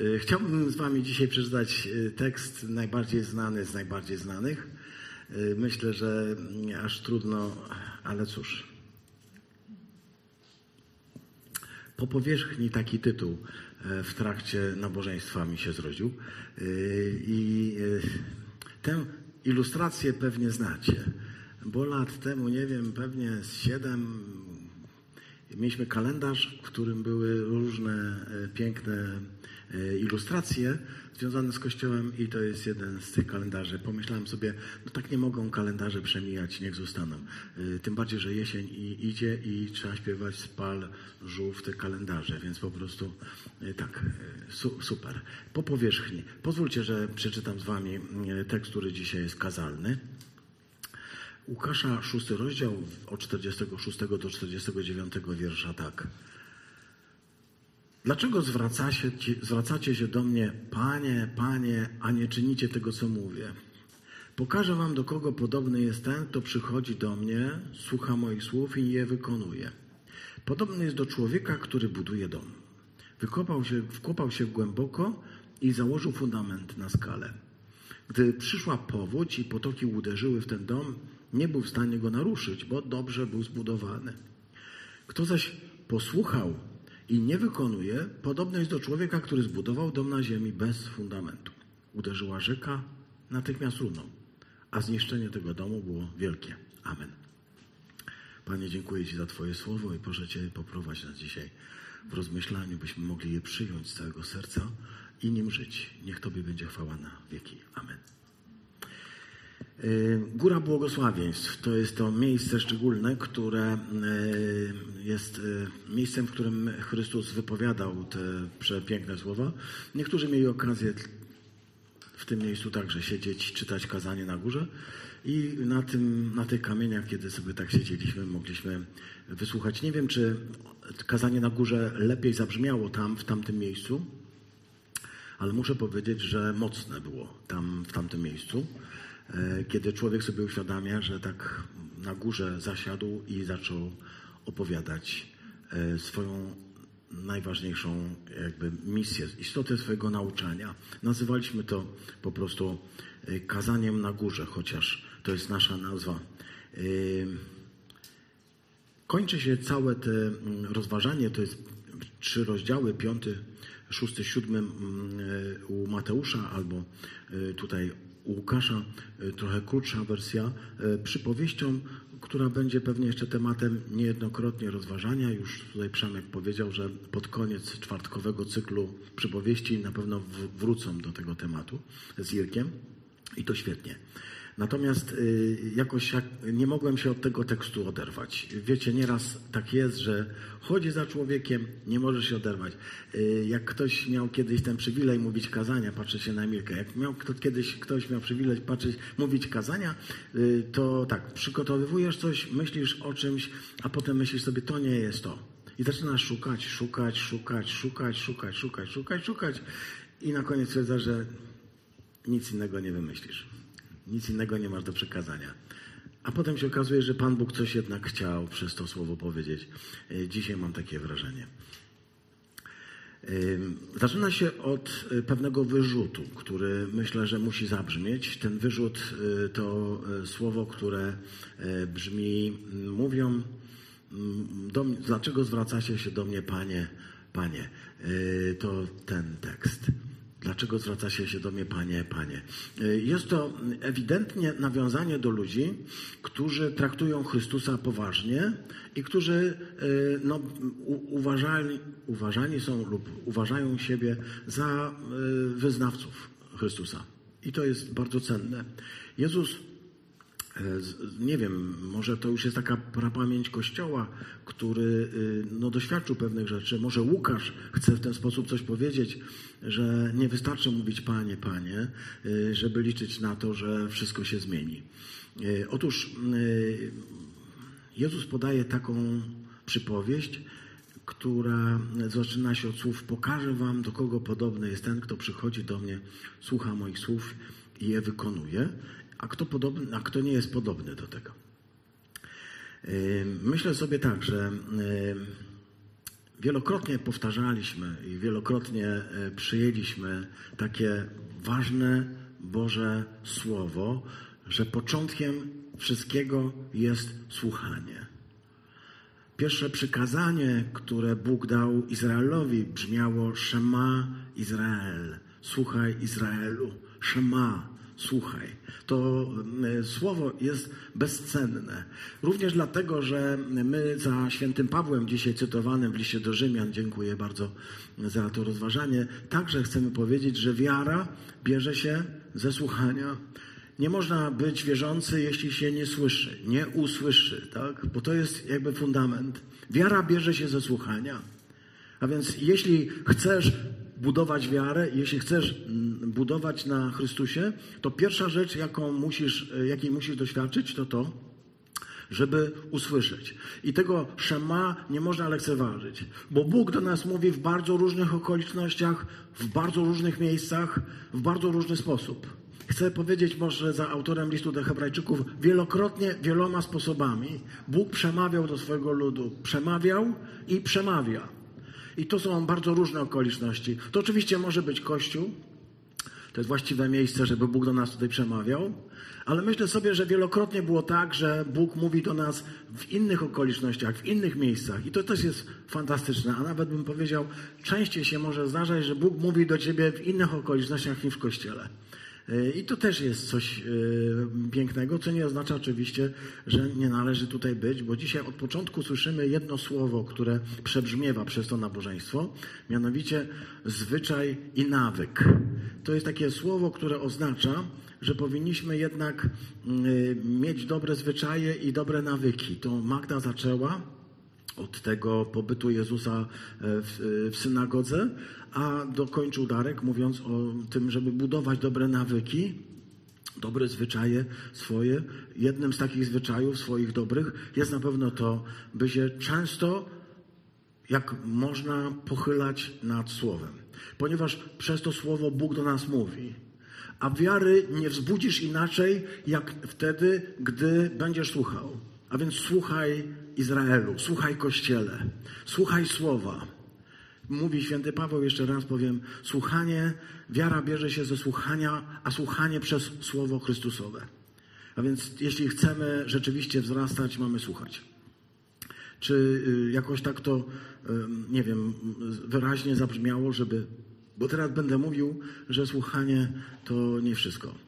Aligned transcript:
Y, 0.00 0.18
Chciałbym 0.18 0.70
z 0.70 0.76
Wami 0.76 1.02
dzisiaj 1.02 1.28
przeczytać 1.28 1.86
y, 1.86 2.10
tekst 2.10 2.62
najbardziej 2.68 3.24
znany 3.24 3.64
z 3.64 3.74
najbardziej 3.74 4.16
znanych. 4.16 4.66
Y, 5.30 5.54
Myślę, 5.58 5.92
że 5.92 6.36
mm, 6.38 6.84
aż 6.84 7.00
trudno, 7.00 7.68
ale 8.04 8.26
cóż. 8.26 8.68
Po 11.96 12.06
powierzchni 12.06 12.70
taki 12.70 12.98
tytuł 12.98 13.38
e, 13.84 14.02
w 14.02 14.14
trakcie 14.14 14.74
nabożeństwa 14.76 15.44
mi 15.44 15.58
się 15.58 15.72
zrodził. 15.72 16.12
I 17.26 17.76
tę 18.82 19.04
ilustrację 19.44 20.12
pewnie 20.12 20.50
znacie, 20.50 21.04
bo 21.66 21.84
lat 21.84 22.20
temu, 22.20 22.48
nie 22.48 22.66
wiem, 22.66 22.92
pewnie 22.92 23.30
z 23.42 23.52
siedem 23.52 24.20
Mieliśmy 25.56 25.86
kalendarz, 25.86 26.58
w 26.62 26.66
którym 26.66 27.02
były 27.02 27.44
różne 27.44 27.92
e, 28.44 28.48
piękne 28.48 28.94
e, 28.94 29.20
ilustracje 30.00 30.78
związane 31.18 31.52
z 31.52 31.58
Kościołem 31.58 32.12
i 32.18 32.28
to 32.28 32.40
jest 32.40 32.66
jeden 32.66 33.00
z 33.00 33.12
tych 33.12 33.26
kalendarzy. 33.26 33.78
Pomyślałem 33.78 34.26
sobie, 34.26 34.54
no 34.86 34.90
tak 34.90 35.10
nie 35.10 35.18
mogą 35.18 35.50
kalendarze 35.50 36.02
przemijać, 36.02 36.60
niech 36.60 36.74
zostaną. 36.74 37.16
E, 37.16 37.78
Tym 37.78 37.94
bardziej, 37.94 38.20
że 38.20 38.32
jesień 38.32 38.66
i 38.66 39.08
idzie 39.08 39.38
i 39.44 39.70
trzeba 39.72 39.96
śpiewać 39.96 40.36
spal 40.36 40.88
żółw 41.24 41.62
te 41.62 41.74
kalendarze, 41.74 42.40
więc 42.40 42.58
po 42.58 42.70
prostu 42.70 43.12
e, 43.60 43.74
tak, 43.74 44.04
e, 44.48 44.52
su, 44.52 44.82
super. 44.82 45.20
Po 45.52 45.62
powierzchni. 45.62 46.24
Pozwólcie, 46.42 46.84
że 46.84 47.08
przeczytam 47.08 47.60
z 47.60 47.62
Wami 47.62 47.94
e, 47.96 48.44
tekst, 48.44 48.70
który 48.70 48.92
dzisiaj 48.92 49.22
jest 49.22 49.36
kazalny. 49.36 49.98
Łukasza, 51.48 52.02
szósty 52.02 52.36
rozdział, 52.36 52.82
od 53.06 53.20
46 53.20 53.98
do 53.98 54.30
49 54.30 55.14
wiersza 55.38 55.74
tak. 55.74 56.06
Dlaczego 58.08 58.42
zwracacie, 58.42 59.10
zwracacie 59.42 59.94
się 59.94 60.08
do 60.08 60.22
mnie, 60.22 60.52
Panie, 60.70 61.28
Panie, 61.36 61.88
a 62.00 62.10
nie 62.10 62.28
czynicie 62.28 62.68
tego, 62.68 62.92
co 62.92 63.08
mówię? 63.08 63.52
Pokażę 64.36 64.74
wam, 64.74 64.94
do 64.94 65.04
kogo 65.04 65.32
podobny 65.32 65.80
jest 65.80 66.04
ten, 66.04 66.26
kto 66.26 66.40
przychodzi 66.40 66.96
do 66.96 67.16
mnie, 67.16 67.50
słucha 67.72 68.16
moich 68.16 68.42
słów 68.42 68.78
i 68.78 68.90
je 68.90 69.06
wykonuje. 69.06 69.70
Podobny 70.44 70.84
jest 70.84 70.96
do 70.96 71.06
człowieka, 71.06 71.56
który 71.56 71.88
buduje 71.88 72.28
dom. 72.28 72.44
Wykopał 73.20 73.64
się, 73.64 73.82
wkopał 73.82 74.30
się 74.30 74.46
głęboko 74.46 75.22
i 75.60 75.72
założył 75.72 76.12
fundament 76.12 76.78
na 76.78 76.88
skalę. 76.88 77.32
Gdy 78.08 78.32
przyszła 78.32 78.78
powódź 78.78 79.38
i 79.38 79.44
potoki 79.44 79.86
uderzyły 79.86 80.40
w 80.40 80.46
ten 80.46 80.66
dom, 80.66 80.94
nie 81.32 81.48
był 81.48 81.60
w 81.60 81.68
stanie 81.68 81.98
go 81.98 82.10
naruszyć, 82.10 82.64
bo 82.64 82.82
dobrze 82.82 83.26
był 83.26 83.42
zbudowany. 83.42 84.12
Kto 85.06 85.24
zaś 85.24 85.56
posłuchał 85.88 86.54
i 87.08 87.20
nie 87.20 87.38
wykonuje, 87.38 88.04
podobny 88.22 88.58
jest 88.58 88.70
do 88.70 88.80
człowieka, 88.80 89.20
który 89.20 89.42
zbudował 89.42 89.92
dom 89.92 90.10
na 90.10 90.22
ziemi 90.22 90.52
bez 90.52 90.88
fundamentu. 90.88 91.52
Uderzyła 91.94 92.40
rzeka, 92.40 92.82
natychmiast 93.30 93.76
runął, 93.76 94.06
a 94.70 94.80
zniszczenie 94.80 95.30
tego 95.30 95.54
domu 95.54 95.82
było 95.82 96.08
wielkie. 96.16 96.56
Amen. 96.84 97.12
Panie, 98.44 98.70
dziękuję 98.70 99.06
Ci 99.06 99.16
za 99.16 99.26
Twoje 99.26 99.54
słowo 99.54 99.94
i 99.94 99.98
proszę 99.98 100.28
Cię 100.28 100.50
poprowadź 100.54 101.04
nas 101.04 101.16
dzisiaj 101.16 101.50
w 102.10 102.14
rozmyślaniu, 102.14 102.78
byśmy 102.78 103.04
mogli 103.04 103.32
je 103.32 103.40
przyjąć 103.40 103.88
z 103.88 103.94
całego 103.94 104.22
serca 104.22 104.60
i 105.22 105.30
nim 105.30 105.50
żyć. 105.50 105.90
Niech 106.04 106.20
Tobie 106.20 106.42
będzie 106.42 106.66
chwała 106.66 106.96
na 106.96 107.10
wieki. 107.30 107.56
Amen. 107.74 108.17
Y, 109.84 110.20
Góra 110.34 110.60
Błogosławieństw 110.60 111.62
to 111.62 111.76
jest 111.76 111.96
to 111.96 112.12
miejsce 112.12 112.60
szczególne, 112.60 113.16
które 113.16 113.74
y, 113.74 114.74
jest 115.04 115.38
y, 115.38 115.66
miejscem, 115.88 116.26
w 116.26 116.30
którym 116.30 116.70
Chrystus 116.80 117.32
wypowiadał 117.32 118.04
te 118.04 118.18
przepiękne 118.58 119.18
słowa. 119.18 119.52
Niektórzy 119.94 120.28
mieli 120.28 120.46
okazję 120.46 120.94
w 122.12 122.26
tym 122.26 122.38
miejscu 122.38 122.70
także 122.70 123.02
siedzieć, 123.02 123.52
czytać 123.52 123.86
kazanie 123.86 124.26
na 124.26 124.36
górze 124.36 124.66
i 125.24 125.56
na, 125.58 125.82
tym, 125.82 126.34
na 126.34 126.44
tych 126.44 126.62
kamieniach, 126.62 127.06
kiedy 127.06 127.30
sobie 127.30 127.54
tak 127.54 127.70
siedzieliśmy, 127.70 128.26
mogliśmy 128.26 128.84
wysłuchać. 129.28 129.82
Nie 129.82 129.92
wiem, 129.92 130.08
czy 130.08 130.36
kazanie 131.06 131.40
na 131.40 131.50
górze 131.50 131.92
lepiej 131.98 132.32
zabrzmiało 132.32 132.88
tam, 132.88 133.16
w 133.16 133.24
tamtym 133.24 133.58
miejscu, 133.58 134.06
ale 135.38 135.52
muszę 135.52 135.74
powiedzieć, 135.74 136.20
że 136.20 136.52
mocne 136.52 137.00
było 137.00 137.34
tam, 137.48 137.84
w 137.88 137.92
tamtym 137.92 138.22
miejscu 138.22 138.66
kiedy 139.68 139.92
człowiek 139.92 140.22
sobie 140.22 140.44
uświadamia, 140.44 141.02
że 141.02 141.20
tak 141.20 141.62
na 141.98 142.14
górze 142.14 142.60
zasiadł 142.60 143.22
i 143.26 143.44
zaczął 143.44 143.92
opowiadać 144.46 145.26
e, 145.72 145.98
swoją 145.98 146.54
najważniejszą 147.10 148.14
jakby 148.42 148.72
misję, 148.84 149.28
istotę 149.38 149.76
swojego 149.78 150.10
nauczania. 150.10 150.74
Nazywaliśmy 151.02 151.64
to 151.64 151.84
po 152.22 152.32
prostu 152.32 152.78
e, 153.26 153.40
kazaniem 153.40 154.00
na 154.00 154.12
górze, 154.12 154.46
chociaż 154.46 155.04
to 155.22 155.32
jest 155.32 155.50
nasza 155.50 155.76
nazwa. 155.76 156.20
E, 156.74 156.80
Kończy 159.08 159.40
się 159.40 159.56
całe 159.56 159.94
te 159.94 160.10
rozważanie, 160.68 161.30
to 161.30 161.40
jest 161.40 161.62
trzy 162.20 162.44
rozdziały, 162.44 162.94
piąty, 162.94 163.38
szósty, 163.90 164.24
siódmy 164.24 164.58
e, 164.58 164.62
u 165.66 165.86
Mateusza 165.86 166.50
albo 166.50 166.76
e, 167.30 167.54
tutaj 167.54 167.90
Łukasza, 168.28 168.84
e, 169.18 169.32
trochę 169.32 169.60
krótsza 169.60 170.04
wersja, 170.04 170.50
e, 170.80 170.98
przypowieścią, 170.98 171.80
która 172.20 172.50
będzie 172.50 172.80
pewnie 172.80 173.06
jeszcze 173.06 173.26
tematem 173.26 173.80
niejednokrotnie 173.90 174.70
rozważania. 174.70 175.30
Już 175.30 175.64
tutaj 175.72 175.90
Przemek 175.90 176.24
powiedział, 176.24 176.72
że 176.72 176.88
pod 176.88 177.28
koniec 177.28 177.80
czwartkowego 177.80 178.44
cyklu 178.44 178.94
przypowieści 179.16 179.78
na 179.78 179.92
pewno 179.92 180.20
wrócą 180.56 180.98
do 180.98 181.12
tego 181.12 181.34
tematu 181.34 181.78
z 182.18 182.32
Irkiem 182.32 182.70
i 183.36 183.44
to 183.44 183.54
świetnie. 183.54 183.94
Natomiast 184.58 185.12
y, 185.12 185.72
jakoś 185.76 186.12
jak, 186.12 186.24
nie 186.52 186.66
mogłem 186.66 186.98
się 186.98 187.10
od 187.10 187.20
tego 187.20 187.44
tekstu 187.44 187.88
oderwać. 187.88 188.48
Wiecie, 188.64 188.94
nieraz 188.94 189.40
tak 189.52 189.72
jest, 189.72 189.96
że 189.96 190.34
chodzi 190.60 190.90
za 190.90 191.06
człowiekiem, 191.06 191.66
nie 191.86 192.00
może 192.00 192.22
się 192.22 192.36
oderwać. 192.36 192.72
Y, 193.14 193.44
jak 193.48 193.64
ktoś 193.64 194.08
miał 194.08 194.28
kiedyś 194.28 194.62
ten 194.62 194.76
przywilej 194.76 195.18
mówić 195.18 195.48
kazania, 195.48 195.92
patrzę 195.92 196.18
się 196.18 196.32
na 196.32 196.44
Emilkę, 196.44 196.76
jak 196.76 196.96
miał 196.96 197.14
kto, 197.14 197.34
kiedyś 197.34 197.76
ktoś 197.76 198.10
miał 198.10 198.20
przywilej 198.20 198.60
patrzeć, 198.60 198.96
mówić 199.18 199.46
kazania, 199.46 199.94
y, 200.34 200.64
to 200.72 201.06
tak, 201.06 201.32
przygotowywujesz 201.32 202.16
coś, 202.16 202.50
myślisz 202.52 203.00
o 203.00 203.14
czymś, 203.14 203.50
a 203.82 203.88
potem 203.88 204.16
myślisz 204.16 204.42
sobie, 204.42 204.62
to 204.62 204.78
nie 204.78 204.96
jest 204.96 205.22
to. 205.22 205.38
I 205.78 205.82
zaczynasz 205.82 206.24
szukać, 206.24 206.66
szukać, 206.66 207.18
szukać, 207.18 207.70
szukać, 207.70 208.16
szukać, 208.16 208.56
szukać, 208.56 208.88
szukać, 208.90 209.24
szukać 209.24 209.62
i 210.22 210.32
na 210.32 210.42
koniec 210.42 210.68
stwierdzasz, 210.68 211.02
że 211.02 211.24
nic 212.26 212.52
innego 212.52 212.80
nie 212.80 212.92
wymyślisz. 212.92 213.46
Nic 214.10 214.30
innego 214.30 214.58
nie 214.58 214.70
masz 214.70 214.84
do 214.84 214.92
przekazania. 214.92 215.54
A 216.22 216.32
potem 216.32 216.58
się 216.58 216.66
okazuje, 216.66 217.02
że 217.02 217.14
Pan 217.14 217.36
Bóg 217.36 217.52
coś 217.52 217.74
jednak 217.74 218.06
chciał 218.06 218.48
przez 218.48 218.74
to 218.74 218.86
słowo 218.86 219.16
powiedzieć. 219.16 219.68
E, 220.10 220.28
Dzisiaj 220.28 220.56
mam 220.56 220.72
takie 220.72 220.98
wrażenie. 220.98 221.46
Ym, 223.30 223.78
Zaczyna 224.00 224.30
się 224.30 224.58
od 224.58 225.04
y, 225.12 225.22
pewnego 225.22 225.64
wyrzutu, 225.64 226.22
który 226.34 226.86
myślę, 226.92 227.26
że 227.26 227.38
musi 227.38 227.66
zabrzmieć. 227.66 228.36
Ten 228.36 228.58
wyrzut 228.58 229.14
to 229.52 230.00
słowo, 230.26 230.66
które 230.66 231.16
brzmi, 231.94 232.58
mówią, 232.72 233.42
do, 234.72 234.84
dlaczego 234.84 235.44
zwracacie 235.44 235.98
się 235.98 236.10
do 236.10 236.24
mnie, 236.24 236.42
Panie, 236.42 236.88
Panie? 237.32 237.68
To 238.58 238.86
ten 239.06 239.36
tekst. 239.40 239.90
Dlaczego 240.40 240.78
zwracacie 240.78 241.28
się 241.28 241.40
do 241.40 241.50
mnie, 241.50 241.64
Panie, 241.64 242.04
Panie? 242.04 242.42
Y, 242.80 243.00
Jest 243.00 243.28
to 243.28 243.52
ewidentnie 243.80 244.52
nawiązanie 244.58 245.18
do 245.18 245.30
ludzi, 245.30 245.74
którzy 246.22 246.72
traktują 246.72 247.24
Chrystusa 247.24 247.78
poważnie 247.78 248.52
i 248.96 249.02
którzy 249.02 249.58
y, 249.82 250.20
no, 250.24 250.40
uważali, 251.08 251.80
uważani 252.06 252.60
są 252.60 252.86
lub 252.86 253.10
uważają 253.24 253.78
siebie 253.78 254.16
za 254.46 254.90
y, 254.90 255.54
wyznawców 255.54 256.30
Chrystusa. 256.56 257.04
I 257.44 257.52
to 257.52 257.64
jest 257.64 257.92
bardzo 257.92 258.20
cenne. 258.20 258.64
Jezus 259.18 259.56
E, 259.56 259.77
Nie 261.20 261.38
wiem, 261.38 261.74
może 261.82 262.16
to 262.16 262.28
już 262.28 262.44
jest 262.44 262.56
taka 262.56 262.76
prapamięć 262.76 263.50
Kościoła, 263.50 264.06
który 264.44 264.82
y, 264.82 265.44
no, 265.50 265.70
doświadczył 265.70 266.16
pewnych 266.16 266.48
rzeczy. 266.48 266.78
Może 266.78 267.02
Łukasz 267.02 267.52
chce 267.72 267.92
w 267.92 268.00
ten 268.00 268.14
sposób 268.14 268.48
coś 268.48 268.62
powiedzieć, 268.62 269.18
że 269.62 270.12
nie 270.14 270.28
wystarczy 270.28 270.70
mówić 270.70 271.00
Panie, 271.00 271.36
Panie, 271.36 271.88
y, 272.26 272.54
żeby 272.54 272.82
liczyć 272.82 273.20
na 273.20 273.36
to, 273.36 273.54
że 273.54 273.88
wszystko 273.88 274.24
się 274.24 274.38
zmieni. 274.38 274.82
Otóż 275.70 276.10
Jezus 277.96 278.26
podaje 278.26 278.64
taką 278.64 279.22
przypowieść, 279.66 280.40
która 281.06 281.80
zaczyna 282.08 282.54
się 282.54 282.68
od 282.68 282.76
słów: 282.76 283.04
Pokażę 283.04 283.52
wam, 283.54 283.82
do 283.82 283.92
kogo 283.92 284.20
podobny 284.20 284.68
jest 284.68 284.84
ten, 284.84 285.00
kto 285.00 285.16
przychodzi 285.16 285.64
do 285.64 285.78
mnie, 285.78 286.00
słucha 286.40 286.74
moich 286.74 286.98
słów 286.98 287.34
i 287.80 287.88
je 287.88 288.00
wykonuje, 288.00 288.68
a 289.18 289.28
kto, 289.28 289.46
podobny, 289.46 289.96
a 289.96 290.00
kto 290.00 290.20
nie 290.20 290.32
jest 290.32 290.52
podobny 290.52 290.94
do 290.94 291.06
tego. 291.06 291.32
Yy, 292.84 293.26
Myślę 293.42 293.74
sobie 293.74 293.98
tak, 293.98 294.22
że 294.22 294.52
yy, 294.76 295.26
wielokrotnie 296.40 296.98
powtarzaliśmy 296.98 297.96
i 298.06 298.18
wielokrotnie 298.18 298.86
e, 298.86 299.30
przyjęliśmy 299.36 300.26
takie 300.56 301.04
ważne 301.44 302.04
Boże 302.40 303.04
Słowo, 303.24 304.02
że 304.48 304.66
początkiem 304.66 305.34
wszystkiego 305.76 306.52
jest 306.74 307.14
słuchanie. 307.28 308.06
Pierwsze 309.36 309.70
przykazanie, 309.70 310.64
które 310.72 311.16
Bóg 311.16 311.46
dał 311.46 311.86
Izraelowi, 311.86 312.64
brzmiało 312.64 313.36
Shema 313.36 314.08
Izrael. 314.36 315.18
Słuchaj 315.40 315.96
Izraelu. 316.00 316.74
Shema, 317.00 317.68
słuchaj. 317.98 318.48
To 318.86 319.28
e, 319.78 319.84
słowo 319.84 320.32
jest 320.40 320.70
bezcenne. 320.94 321.84
Również 322.22 322.52
dlatego, 322.52 323.02
że 323.02 323.38
my 323.50 323.98
za 323.98 324.30
świętym 324.30 324.68
Pawłem, 324.68 325.08
dzisiaj 325.08 325.34
cytowanym 325.34 325.92
w 325.92 325.96
liście 325.96 326.20
do 326.20 326.32
Rzymian, 326.32 326.72
dziękuję 326.72 327.16
bardzo 327.16 327.50
za 327.98 328.30
to 328.30 328.44
rozważanie, 328.44 329.06
także 329.28 329.62
chcemy 329.62 329.90
powiedzieć, 329.90 330.36
że 330.36 330.54
wiara 330.54 331.08
bierze 331.44 331.74
się 331.74 332.02
ze 332.34 332.52
słuchania. 332.52 333.16
Nie 333.78 333.90
można 333.90 334.30
być 334.30 334.64
wierzący, 334.64 335.20
jeśli 335.22 335.52
się 335.52 335.72
nie 335.72 335.86
słyszy, 335.86 336.38
nie 336.46 336.66
usłyszy, 336.66 337.48
tak? 337.54 337.86
Bo 337.86 338.00
to 338.00 338.14
jest 338.14 338.48
jakby 338.48 338.72
fundament. 338.72 339.40
Wiara 339.70 340.02
bierze 340.02 340.34
się 340.34 340.48
ze 340.48 340.60
słuchania. 340.60 341.22
A 342.00 342.06
więc 342.06 342.36
jeśli 342.40 342.88
chcesz 343.06 343.52
budować 344.00 344.48
wiarę, 344.48 344.88
jeśli 344.94 345.18
chcesz 345.18 345.64
mm, 345.66 346.12
budować 346.12 346.66
na 346.66 346.90
Chrystusie, 346.90 347.52
to 347.80 347.90
pierwsza 347.90 348.28
rzecz, 348.28 348.56
jaką 348.56 348.92
musisz, 348.92 349.52
jakiej 349.66 349.90
musisz 349.90 350.16
doświadczyć, 350.16 350.74
to 350.74 350.86
to, 350.86 351.12
żeby 352.10 352.52
usłyszeć. 352.70 353.34
I 353.64 353.72
tego 353.72 354.06
szema 354.16 354.76
nie 354.90 355.00
można 355.00 355.28
lekceważyć, 355.28 356.04
bo 356.30 356.44
Bóg 356.44 356.70
do 356.70 356.80
nas 356.80 357.04
mówi 357.04 357.30
w 357.30 357.38
bardzo 357.38 357.76
różnych 357.76 358.14
okolicznościach, 358.14 359.06
w 359.34 359.46
bardzo 359.46 359.84
różnych 359.84 360.20
miejscach, 360.20 360.80
w 361.14 361.20
bardzo 361.20 361.50
różny 361.50 361.76
sposób. 361.76 362.26
Chcę 362.66 362.90
powiedzieć 362.90 363.36
może 363.36 363.72
za 363.72 363.88
autorem 363.88 364.30
listu 364.30 364.52
do 364.52 364.64
Hebrajczyków, 364.64 365.20
wielokrotnie, 365.40 366.14
wieloma 366.22 366.62
sposobami 366.62 367.40
Bóg 367.68 367.90
przemawiał 367.90 368.46
do 368.46 368.58
swojego 368.58 368.92
ludu. 368.92 369.30
Przemawiał 369.42 370.14
i 370.48 370.60
przemawia. 370.60 371.37
I 371.98 372.06
to 372.06 372.18
są 372.18 372.46
bardzo 372.46 372.74
różne 372.74 373.00
okoliczności. 373.00 373.76
To 373.92 374.00
oczywiście 374.00 374.38
może 374.38 374.62
być 374.62 374.80
Kościół, 374.80 375.30
to 376.32 376.40
jest 376.40 376.48
właściwe 376.48 376.88
miejsce, 376.88 377.26
żeby 377.26 377.48
Bóg 377.48 377.64
do 377.64 377.72
nas 377.72 377.90
tutaj 377.90 378.08
przemawiał, 378.08 378.72
ale 379.26 379.42
myślę 379.42 379.68
sobie, 379.68 379.94
że 379.94 380.06
wielokrotnie 380.06 380.62
było 380.62 380.82
tak, 380.82 381.14
że 381.14 381.44
Bóg 381.54 381.76
mówi 381.76 382.02
do 382.02 382.14
nas 382.14 382.44
w 382.76 382.92
innych 382.92 383.22
okolicznościach, 383.22 383.96
w 383.96 384.06
innych 384.06 384.36
miejscach 384.36 384.86
i 384.86 384.90
to 384.90 385.02
też 385.02 385.24
jest 385.24 385.46
fantastyczne, 385.68 386.34
a 386.36 386.42
nawet 386.42 386.68
bym 386.68 386.84
powiedział, 386.84 387.26
częściej 387.62 388.04
się 388.04 388.18
może 388.18 388.48
zdarzać, 388.48 388.84
że 388.84 388.94
Bóg 388.94 389.18
mówi 389.18 389.46
do 389.46 389.58
ciebie 389.58 389.92
w 389.92 390.06
innych 390.06 390.34
okolicznościach 390.34 391.04
niż 391.04 391.14
w 391.14 391.18
Kościele. 391.18 391.68
I 392.54 392.64
to 392.64 392.76
też 392.76 393.00
jest 393.00 393.28
coś 393.28 393.58
e, 393.58 394.50
pięknego, 394.50 394.98
co 394.98 395.10
nie 395.10 395.26
oznacza 395.26 395.54
oczywiście, 395.54 396.10
że 396.46 396.68
nie 396.68 396.88
należy 396.88 397.26
tutaj 397.26 397.54
być, 397.54 397.82
bo 397.82 397.96
dzisiaj 397.96 398.22
od 398.22 398.34
początku 398.34 398.82
słyszymy 398.82 399.28
jedno 399.28 399.58
słowo, 399.58 400.04
które 400.04 400.40
przebrzmiewa 400.64 401.24
przez 401.24 401.46
to 401.46 401.56
nabożeństwo, 401.56 402.32
mianowicie 402.70 403.26
zwyczaj 403.64 404.36
i 404.54 404.66
nawyk. 404.66 405.24
To 405.84 405.94
jest 405.94 406.06
takie 406.06 406.30
słowo, 406.30 406.70
które 406.70 407.00
oznacza, 407.00 407.64
że 408.00 408.14
powinniśmy 408.14 408.78
jednak 408.78 409.26
e, 409.26 409.28
mieć 410.24 410.66
dobre 410.66 410.96
zwyczaje 410.96 411.54
i 411.54 411.72
dobre 411.72 412.02
nawyki. 412.02 412.56
To 412.56 412.70
Magda 412.70 413.20
zaczęła 413.20 413.82
od 414.56 414.80
tego 414.80 415.24
pobytu 415.24 415.70
Jezusa 415.70 416.20
e, 416.20 416.26
w, 416.60 417.28
w 417.32 417.36
synagodze, 417.36 418.10
a 418.52 418.86
dokończył 418.86 419.46
Darek 419.46 419.82
mówiąc 419.82 420.20
o 420.20 420.54
tym, 420.70 420.90
żeby 420.90 421.12
budować 421.12 421.58
dobre 421.58 421.88
nawyki, 421.88 422.54
dobre 423.36 423.68
zwyczaje 423.68 424.24
swoje. 424.52 425.02
Jednym 425.36 425.72
z 425.72 425.78
takich 425.78 426.04
zwyczajów 426.04 426.58
swoich 426.58 426.92
dobrych 426.92 427.50
jest 427.56 427.72
na 427.72 427.80
pewno 427.80 428.10
to, 428.10 428.44
by 428.74 428.88
się 428.88 429.10
często, 429.10 429.88
jak 430.90 431.14
można, 431.24 431.92
pochylać 432.04 432.72
nad 432.82 433.10
Słowem. 433.10 433.52
Ponieważ 433.98 434.36
przez 434.58 434.82
to 434.82 434.92
Słowo 434.92 435.30
Bóg 435.30 435.54
do 435.54 435.62
nas 435.62 435.88
mówi. 435.88 436.34
A 437.00 437.10
wiary 437.10 437.66
nie 437.70 437.90
wzbudzisz 437.90 438.42
inaczej, 438.42 439.04
jak 439.26 439.54
wtedy, 439.66 440.22
gdy 440.40 440.90
będziesz 440.98 441.30
słuchał. 441.32 441.76
A 442.08 442.18
więc 442.18 442.34
słuchaj 442.34 443.04
Izraelu, 443.36 443.94
słuchaj 443.98 444.36
Kościele, 444.36 445.10
słuchaj 445.44 445.86
Słowa. 445.86 446.57
Mówi 447.28 447.62
święty 447.62 447.92
Paweł, 447.92 448.22
jeszcze 448.22 448.46
raz 448.46 448.64
powiem, 448.64 449.00
słuchanie, 449.22 449.92
wiara 450.30 450.62
bierze 450.62 450.90
się 450.90 451.04
ze 451.04 451.16
słuchania, 451.16 452.00
a 452.04 452.10
słuchanie 452.10 452.60
przez 452.60 452.90
Słowo 453.00 453.38
Chrystusowe. 453.38 454.00
A 454.76 454.82
więc 454.82 455.20
jeśli 455.20 455.48
chcemy 455.48 456.02
rzeczywiście 456.06 456.60
wzrastać, 456.60 457.18
mamy 457.18 457.38
słuchać. 457.38 457.84
Czy 459.00 459.14
y, 459.68 459.72
jakoś 459.72 460.02
tak 460.02 460.20
to, 460.20 460.44
nie 461.30 461.42
wiem, 461.42 461.74
wyraźnie 462.24 462.76
zabrzmiało, 462.76 463.32
żeby. 463.32 463.66
Bo 464.18 464.28
teraz 464.28 464.52
będę 464.52 464.78
mówił, 464.78 465.20
że 465.48 465.66
słuchanie 465.66 466.32
to 466.64 467.00
nie 467.00 467.14
wszystko. 467.14 467.67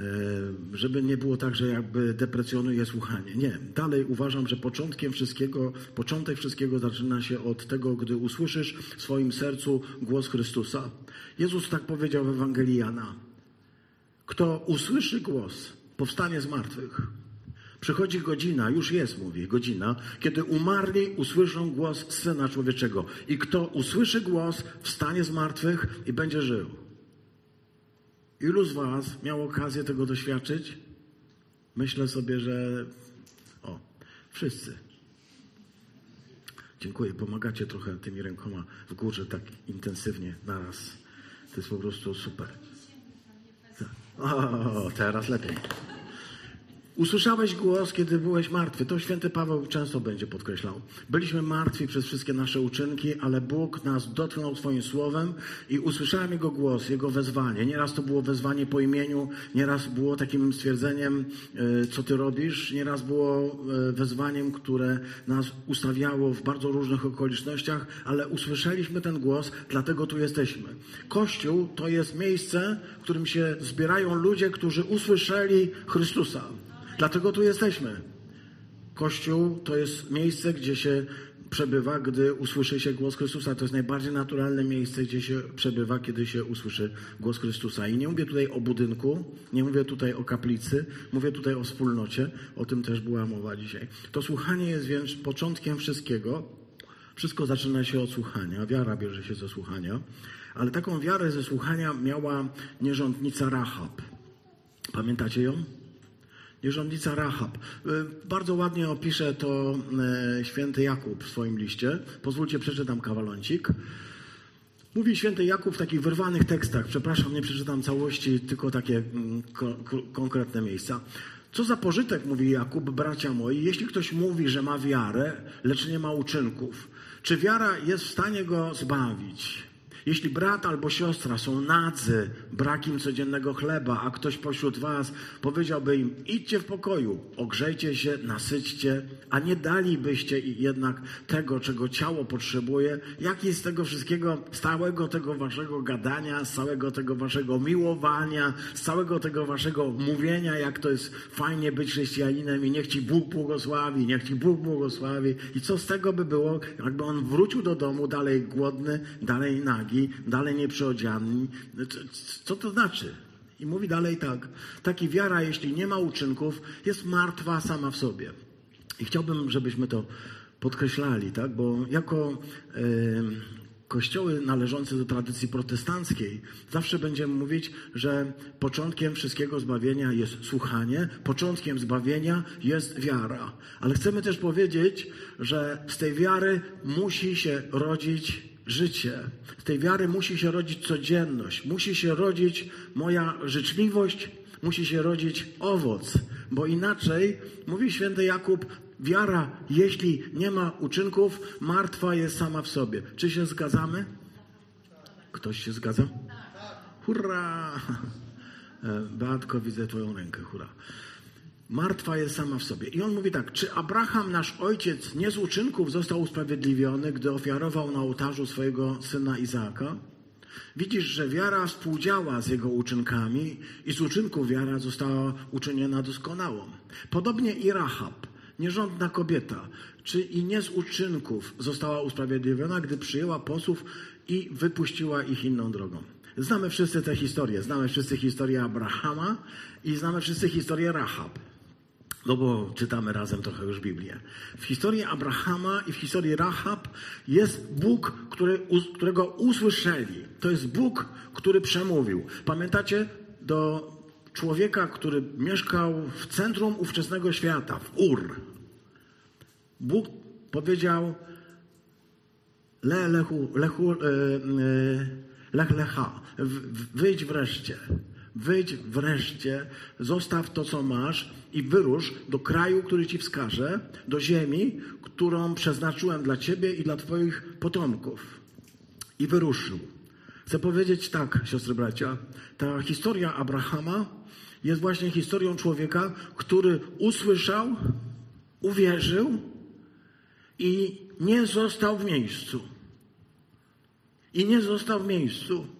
E, 0.00 0.76
żeby 0.76 1.02
nie 1.02 1.16
było 1.16 1.36
tak, 1.36 1.56
że 1.56 1.66
jakby 1.66 2.14
deprecjonuje 2.14 2.86
słuchanie. 2.86 3.34
Nie. 3.36 3.58
Dalej 3.74 4.04
uważam, 4.04 4.48
że 4.48 4.56
początkiem 4.56 5.12
wszystkiego, 5.12 5.72
początek 5.94 6.38
wszystkiego 6.38 6.78
zaczyna 6.78 7.22
się 7.22 7.44
od 7.44 7.66
tego, 7.66 7.96
gdy 7.96 8.16
usłyszysz 8.16 8.74
w 8.96 9.02
swoim 9.02 9.32
sercu 9.32 9.82
głos 10.02 10.28
Chrystusa. 10.28 10.90
Jezus 11.38 11.68
tak 11.68 11.82
powiedział 11.82 12.24
w 12.24 12.28
Ewangelii 12.28 12.76
Jana. 12.76 13.14
Kto 14.26 14.64
usłyszy 14.66 15.20
głos, 15.20 15.72
powstanie 15.96 16.40
z 16.40 16.46
martwych. 16.46 17.00
Przychodzi 17.80 18.20
godzina, 18.20 18.70
już 18.70 18.92
jest, 18.92 19.22
mówi, 19.22 19.48
godzina, 19.48 19.96
kiedy 20.20 20.44
umarli 20.44 21.06
usłyszą 21.16 21.70
głos 21.70 22.12
Syna 22.12 22.48
Człowieczego. 22.48 23.04
I 23.28 23.38
kto 23.38 23.66
usłyszy 23.66 24.20
głos, 24.20 24.64
wstanie 24.82 25.24
z 25.24 25.30
martwych 25.30 26.00
i 26.06 26.12
będzie 26.12 26.42
żył. 26.42 26.85
Ilu 28.40 28.64
z 28.64 28.72
Was 28.72 29.22
miało 29.22 29.44
okazję 29.44 29.84
tego 29.84 30.06
doświadczyć? 30.06 30.78
Myślę 31.76 32.08
sobie, 32.08 32.40
że 32.40 32.86
o, 33.62 33.78
wszyscy. 34.30 34.78
Dziękuję, 36.80 37.14
pomagacie 37.14 37.66
trochę 37.66 37.96
tymi 37.98 38.22
rękoma 38.22 38.64
w 38.88 38.94
górze 38.94 39.26
tak 39.26 39.42
intensywnie 39.68 40.34
naraz. 40.46 40.76
To 41.50 41.56
jest 41.56 41.68
po 41.68 41.76
prostu 41.76 42.14
super. 42.14 42.48
O, 44.18 44.90
teraz 44.96 45.28
lepiej. 45.28 45.56
Usłyszałeś 46.96 47.54
głos, 47.54 47.92
kiedy 47.92 48.18
byłeś 48.18 48.50
martwy. 48.50 48.86
To 48.86 48.98
święty 48.98 49.30
Paweł 49.30 49.66
często 49.66 50.00
będzie 50.00 50.26
podkreślał. 50.26 50.80
Byliśmy 51.10 51.42
martwi 51.42 51.86
przez 51.86 52.04
wszystkie 52.04 52.32
nasze 52.32 52.60
uczynki, 52.60 53.20
ale 53.20 53.40
Bóg 53.40 53.84
nas 53.84 54.14
dotknął 54.14 54.56
swoim 54.56 54.82
słowem 54.82 55.34
i 55.70 55.78
usłyszałem 55.78 56.32
Jego 56.32 56.50
głos, 56.50 56.88
Jego 56.88 57.10
wezwanie. 57.10 57.66
Nieraz 57.66 57.94
to 57.94 58.02
było 58.02 58.22
wezwanie 58.22 58.66
po 58.66 58.80
imieniu, 58.80 59.28
nieraz 59.54 59.86
było 59.86 60.16
takim 60.16 60.52
stwierdzeniem, 60.52 61.24
e, 61.54 61.86
co 61.86 62.02
ty 62.02 62.16
robisz, 62.16 62.72
nieraz 62.72 63.02
było 63.02 63.58
e, 63.88 63.92
wezwaniem, 63.92 64.52
które 64.52 64.98
nas 65.26 65.46
ustawiało 65.66 66.34
w 66.34 66.42
bardzo 66.42 66.68
różnych 66.68 67.06
okolicznościach, 67.06 67.86
ale 68.04 68.28
usłyszeliśmy 68.28 69.00
ten 69.00 69.20
głos, 69.20 69.52
dlatego 69.68 70.06
tu 70.06 70.18
jesteśmy. 70.18 70.68
Kościół 71.08 71.68
to 71.74 71.88
jest 71.88 72.18
miejsce, 72.18 72.80
w 72.98 73.02
którym 73.02 73.26
się 73.26 73.56
zbierają 73.60 74.14
ludzie, 74.14 74.50
którzy 74.50 74.84
usłyszeli 74.84 75.70
Chrystusa. 75.86 76.42
Dlatego 76.98 77.32
tu 77.32 77.42
jesteśmy. 77.42 78.00
Kościół 78.94 79.58
to 79.64 79.76
jest 79.76 80.10
miejsce, 80.10 80.52
gdzie 80.52 80.76
się 80.76 81.06
przebywa, 81.50 81.98
gdy 81.98 82.34
usłyszy 82.34 82.80
się 82.80 82.92
głos 82.92 83.16
Chrystusa. 83.16 83.54
To 83.54 83.64
jest 83.64 83.72
najbardziej 83.72 84.12
naturalne 84.12 84.64
miejsce, 84.64 85.02
gdzie 85.02 85.22
się 85.22 85.40
przebywa, 85.56 85.98
kiedy 85.98 86.26
się 86.26 86.44
usłyszy 86.44 86.94
głos 87.20 87.38
Chrystusa. 87.38 87.88
I 87.88 87.96
nie 87.96 88.08
mówię 88.08 88.26
tutaj 88.26 88.48
o 88.48 88.60
budynku, 88.60 89.24
nie 89.52 89.64
mówię 89.64 89.84
tutaj 89.84 90.12
o 90.12 90.24
kaplicy, 90.24 90.86
mówię 91.12 91.32
tutaj 91.32 91.54
o 91.54 91.64
wspólnocie. 91.64 92.30
O 92.56 92.64
tym 92.64 92.82
też 92.82 93.00
była 93.00 93.26
mowa 93.26 93.56
dzisiaj. 93.56 93.88
To 94.12 94.22
słuchanie 94.22 94.66
jest 94.66 94.86
więc 94.86 95.14
początkiem 95.14 95.78
wszystkiego. 95.78 96.42
Wszystko 97.14 97.46
zaczyna 97.46 97.84
się 97.84 98.00
od 98.00 98.10
słuchania. 98.10 98.66
Wiara 98.66 98.96
bierze 98.96 99.22
się 99.22 99.34
ze 99.34 99.48
słuchania. 99.48 100.00
Ale 100.54 100.70
taką 100.70 101.00
wiarę 101.00 101.30
ze 101.30 101.42
słuchania 101.42 101.94
miała 101.94 102.48
nierządnica 102.80 103.50
Rahab. 103.50 104.02
Pamiętacie 104.92 105.42
ją? 105.42 105.64
Nierządnica 106.66 107.14
Rahab. 107.14 107.56
Y, 107.56 107.90
bardzo 108.28 108.54
ładnie 108.54 108.88
opisze 108.88 109.34
to 109.34 109.78
y, 110.40 110.44
święty 110.44 110.82
Jakub 110.82 111.24
w 111.24 111.28
swoim 111.28 111.58
liście. 111.58 111.98
Pozwólcie, 112.22 112.58
przeczytam 112.58 113.00
kawaloncik. 113.00 113.68
Mówi 114.94 115.16
święty 115.16 115.44
Jakub 115.44 115.74
w 115.74 115.78
takich 115.78 116.00
wyrwanych 116.00 116.44
tekstach. 116.44 116.86
Przepraszam, 116.86 117.34
nie 117.34 117.42
przeczytam 117.42 117.82
całości, 117.82 118.40
tylko 118.40 118.70
takie 118.70 118.96
mm, 118.96 119.42
ko 119.42 119.76
konkretne 120.12 120.62
miejsca. 120.62 121.00
Co 121.52 121.64
za 121.64 121.76
pożytek, 121.76 122.26
mówi 122.26 122.50
Jakub, 122.50 122.90
bracia 122.90 123.32
moi, 123.32 123.64
jeśli 123.64 123.86
ktoś 123.86 124.12
mówi, 124.12 124.48
że 124.48 124.62
ma 124.62 124.78
wiarę, 124.78 125.32
lecz 125.64 125.88
nie 125.88 125.98
ma 125.98 126.12
uczynków. 126.12 126.88
Czy 127.22 127.36
wiara 127.36 127.78
jest 127.78 128.04
w 128.04 128.10
stanie 128.10 128.44
go 128.44 128.74
zbawić? 128.74 129.62
Jeśli 130.06 130.30
brat 130.30 130.66
albo 130.66 130.90
siostra 130.90 131.38
są 131.38 131.60
nadzy, 131.60 132.30
brak 132.52 132.86
im 132.86 132.98
codziennego 132.98 133.54
chleba, 133.54 134.00
a 134.04 134.10
ktoś 134.10 134.38
pośród 134.38 134.78
was 134.78 135.12
powiedziałby 135.40 135.96
im, 135.96 136.14
idźcie 136.26 136.58
w 136.58 136.64
pokoju, 136.64 137.18
ogrzejcie 137.36 137.94
się, 137.94 138.18
nasyćcie, 138.22 139.02
a 139.30 139.38
nie 139.38 139.56
dalibyście 139.56 140.38
jednak 140.38 141.02
tego, 141.26 141.60
czego 141.60 141.88
ciało 141.88 142.24
potrzebuje, 142.24 142.98
jaki 143.20 143.52
z 143.52 143.62
tego 143.62 143.84
wszystkiego, 143.84 144.38
z 144.52 144.60
całego 144.60 145.08
tego 145.08 145.34
waszego 145.34 145.82
gadania, 145.82 146.44
z 146.44 146.52
całego 146.52 146.90
tego 146.90 147.16
waszego 147.16 147.60
miłowania, 147.60 148.52
z 148.74 148.80
całego 148.80 149.20
tego 149.20 149.46
waszego 149.46 149.90
mówienia, 149.90 150.58
jak 150.58 150.78
to 150.78 150.90
jest 150.90 151.14
fajnie 151.14 151.72
być 151.72 151.90
chrześcijaninem 151.90 152.66
i 152.66 152.70
niech 152.70 152.86
ci 152.86 153.02
Bóg 153.02 153.28
błogosławi, 153.28 154.06
niech 154.06 154.22
ci 154.22 154.34
Bóg 154.34 154.60
błogosławi. 154.60 155.34
I 155.54 155.60
co 155.60 155.78
z 155.78 155.86
tego 155.86 156.12
by 156.12 156.24
było, 156.24 156.60
jakby 156.84 157.04
on 157.04 157.24
wrócił 157.24 157.62
do 157.62 157.74
domu 157.74 158.08
dalej 158.08 158.42
głodny, 158.42 159.00
dalej 159.22 159.60
nagi, 159.60 159.95
dalej 160.26 160.54
nieprzeodziany. 160.54 161.46
Co 162.44 162.56
to 162.56 162.70
znaczy? 162.70 163.14
I 163.60 163.66
mówi 163.66 163.88
dalej 163.88 164.16
tak. 164.16 164.48
Taki 164.82 165.08
wiara, 165.08 165.42
jeśli 165.42 165.72
nie 165.72 165.86
ma 165.86 165.98
uczynków, 165.98 166.62
jest 166.86 167.04
martwa 167.04 167.60
sama 167.60 167.90
w 167.90 167.96
sobie. 167.96 168.30
I 169.00 169.04
chciałbym, 169.04 169.50
żebyśmy 169.50 169.86
to 169.86 170.04
podkreślali, 170.60 171.32
tak? 171.32 171.54
Bo 171.54 171.86
jako 171.90 172.38
e, 172.74 172.80
kościoły 173.88 174.40
należące 174.40 174.96
do 174.96 175.04
tradycji 175.04 175.48
protestanckiej 175.48 176.40
zawsze 176.72 176.98
będziemy 176.98 177.34
mówić, 177.34 177.70
że 177.94 178.32
początkiem 178.58 179.14
wszystkiego 179.14 179.60
zbawienia 179.60 180.12
jest 180.12 180.44
słuchanie, 180.44 181.08
początkiem 181.24 181.78
zbawienia 181.78 182.44
jest 182.62 183.00
wiara. 183.00 183.52
Ale 183.80 183.94
chcemy 183.94 184.22
też 184.22 184.38
powiedzieć, 184.38 185.06
że 185.38 185.84
z 185.88 185.96
tej 185.96 186.12
wiary 186.14 186.60
musi 186.84 187.36
się 187.36 187.62
rodzić 187.72 188.42
życie. 188.66 189.18
Z 189.58 189.64
tej 189.64 189.78
wiary 189.78 190.08
musi 190.08 190.38
się 190.38 190.50
rodzić 190.50 190.86
codzienność, 190.86 191.64
musi 191.64 191.94
się 191.94 192.14
rodzić 192.14 192.68
moja 192.94 193.34
życzliwość, 193.44 194.30
musi 194.62 194.86
się 194.86 195.02
rodzić 195.02 195.46
owoc, 195.60 196.18
bo 196.50 196.66
inaczej, 196.66 197.38
mówi 197.66 197.92
święty 197.92 198.24
Jakub, 198.24 198.66
wiara, 199.00 199.50
jeśli 199.70 200.22
nie 200.34 200.50
ma 200.50 200.70
uczynków, 200.80 201.40
martwa 201.60 202.14
jest 202.14 202.38
sama 202.38 202.62
w 202.62 202.68
sobie. 202.68 203.02
Czy 203.16 203.30
się 203.30 203.46
zgadzamy? 203.46 204.04
Ktoś 205.32 205.64
się 205.64 205.72
zgadza? 205.72 206.08
Hurra! 207.06 207.80
E, 208.84 209.00
Beatko, 209.00 209.60
widzę 209.60 209.86
Twoją 209.86 210.12
rękę, 210.16 210.42
hurra. 210.42 210.68
Martwa 211.70 212.16
jest 212.16 212.34
sama 212.34 212.58
w 212.58 212.62
sobie. 212.62 212.88
I 212.88 213.02
on 213.02 213.14
mówi 213.14 213.30
tak, 213.30 213.52
czy 213.52 213.72
Abraham, 213.72 214.32
nasz 214.32 214.56
ojciec, 214.60 215.14
nie 215.14 215.30
z 215.30 215.38
uczynków 215.38 215.92
został 215.92 216.20
usprawiedliwiony, 216.20 217.12
gdy 217.12 217.32
ofiarował 217.32 217.90
na 217.90 218.00
ołtarzu 218.00 218.46
swojego 218.46 218.98
syna 219.02 219.38
Izaaka? 219.38 219.96
Widzisz, 220.76 221.04
że 221.04 221.28
wiara 221.28 221.66
współdziała 221.66 222.40
z 222.40 222.48
jego 222.48 222.68
uczynkami 222.68 223.56
i 223.86 223.92
z 223.92 224.00
uczynków 224.00 224.48
wiara 224.48 224.78
została 224.78 225.34
uczyniona 225.50 226.02
doskonałą. 226.02 226.64
Podobnie 227.10 227.52
i 227.52 227.72
Rahab, 227.72 228.26
nierządna 228.58 229.08
kobieta, 229.08 229.68
czy 230.04 230.20
i 230.20 230.44
nie 230.44 230.62
z 230.62 230.70
uczynków 230.70 231.54
została 231.58 232.02
usprawiedliwiona, 232.02 232.80
gdy 232.80 232.98
przyjęła 232.98 233.38
posłów 233.38 233.84
i 234.28 234.48
wypuściła 234.52 235.22
ich 235.22 235.44
inną 235.44 235.72
drogą. 235.72 236.02
Znamy 236.38 236.70
wszyscy 236.70 237.02
tę 237.02 237.16
historię. 237.16 237.62
Znamy 237.62 237.88
wszyscy 237.88 238.16
historię 238.16 238.62
Abrahama 238.62 239.36
i 239.84 239.96
znamy 239.96 240.20
wszyscy 240.20 240.48
historię 240.48 240.92
Rahab. 240.92 241.38
No 242.26 242.36
bo 242.36 242.70
czytamy 242.74 243.12
razem 243.12 243.42
trochę 243.42 243.64
już 243.64 243.80
Biblię. 243.80 244.20
W 244.58 244.64
historii 244.64 245.04
Abrahama 245.04 245.82
i 245.86 245.92
w 245.92 245.96
historii 245.96 246.36
Rahab 246.36 246.88
jest 247.28 247.72
Bóg, 247.80 248.12
który, 248.30 248.60
którego 248.94 249.24
usłyszeli. 249.24 250.24
To 250.40 250.50
jest 250.50 250.66
Bóg, 250.66 251.08
który 251.34 251.60
przemówił. 251.60 252.26
Pamiętacie 252.44 253.08
do 253.42 253.90
człowieka, 254.32 254.86
który 254.86 255.22
mieszkał 255.38 255.94
w 256.16 256.26
centrum 256.26 256.76
ówczesnego 256.78 257.32
świata, 257.32 257.78
w 257.78 257.98
Ur. 257.98 258.40
Bóg 259.80 260.06
powiedział 260.50 261.14
le, 262.82 263.08
lechu, 263.08 263.48
lechu, 263.54 263.92
e, 263.92 263.94
e, 263.94 263.98
lech 265.52 265.70
lecha, 265.70 266.20
wyjdź 266.94 267.24
wreszcie. 267.24 267.76
Wyjdź 268.36 268.76
wreszcie, 268.76 269.66
zostaw 270.00 270.52
to, 270.52 270.64
co 270.64 270.82
masz 270.82 271.30
i 271.52 271.62
wyrusz 271.62 272.14
do 272.28 272.38
kraju, 272.38 272.82
który 272.82 273.06
ci 273.06 273.18
wskażę, 273.18 273.80
do 274.08 274.20
ziemi, 274.20 274.80
którą 275.02 275.54
przeznaczyłem 275.54 276.22
dla 276.22 276.36
ciebie 276.36 276.74
i 276.74 276.82
dla 276.82 276.96
twoich 276.96 277.42
potomków. 277.60 278.40
I 279.18 279.26
wyruszył. 279.26 279.78
Chcę 280.46 280.58
powiedzieć 280.58 281.08
tak, 281.08 281.40
siostry 281.44 281.74
bracia, 281.74 282.16
ta 282.58 282.82
historia 282.82 283.34
Abrahama 283.34 284.06
jest 284.64 284.80
właśnie 284.80 285.10
historią 285.10 285.56
człowieka, 285.56 286.14
który 286.36 286.80
usłyszał, 286.98 287.76
uwierzył 288.60 289.38
i 290.58 290.98
nie 291.20 291.46
został 291.46 291.98
w 291.98 292.04
miejscu. 292.04 292.60
I 294.34 294.44
nie 294.44 294.60
został 294.60 295.00
w 295.00 295.06
miejscu 295.06 295.75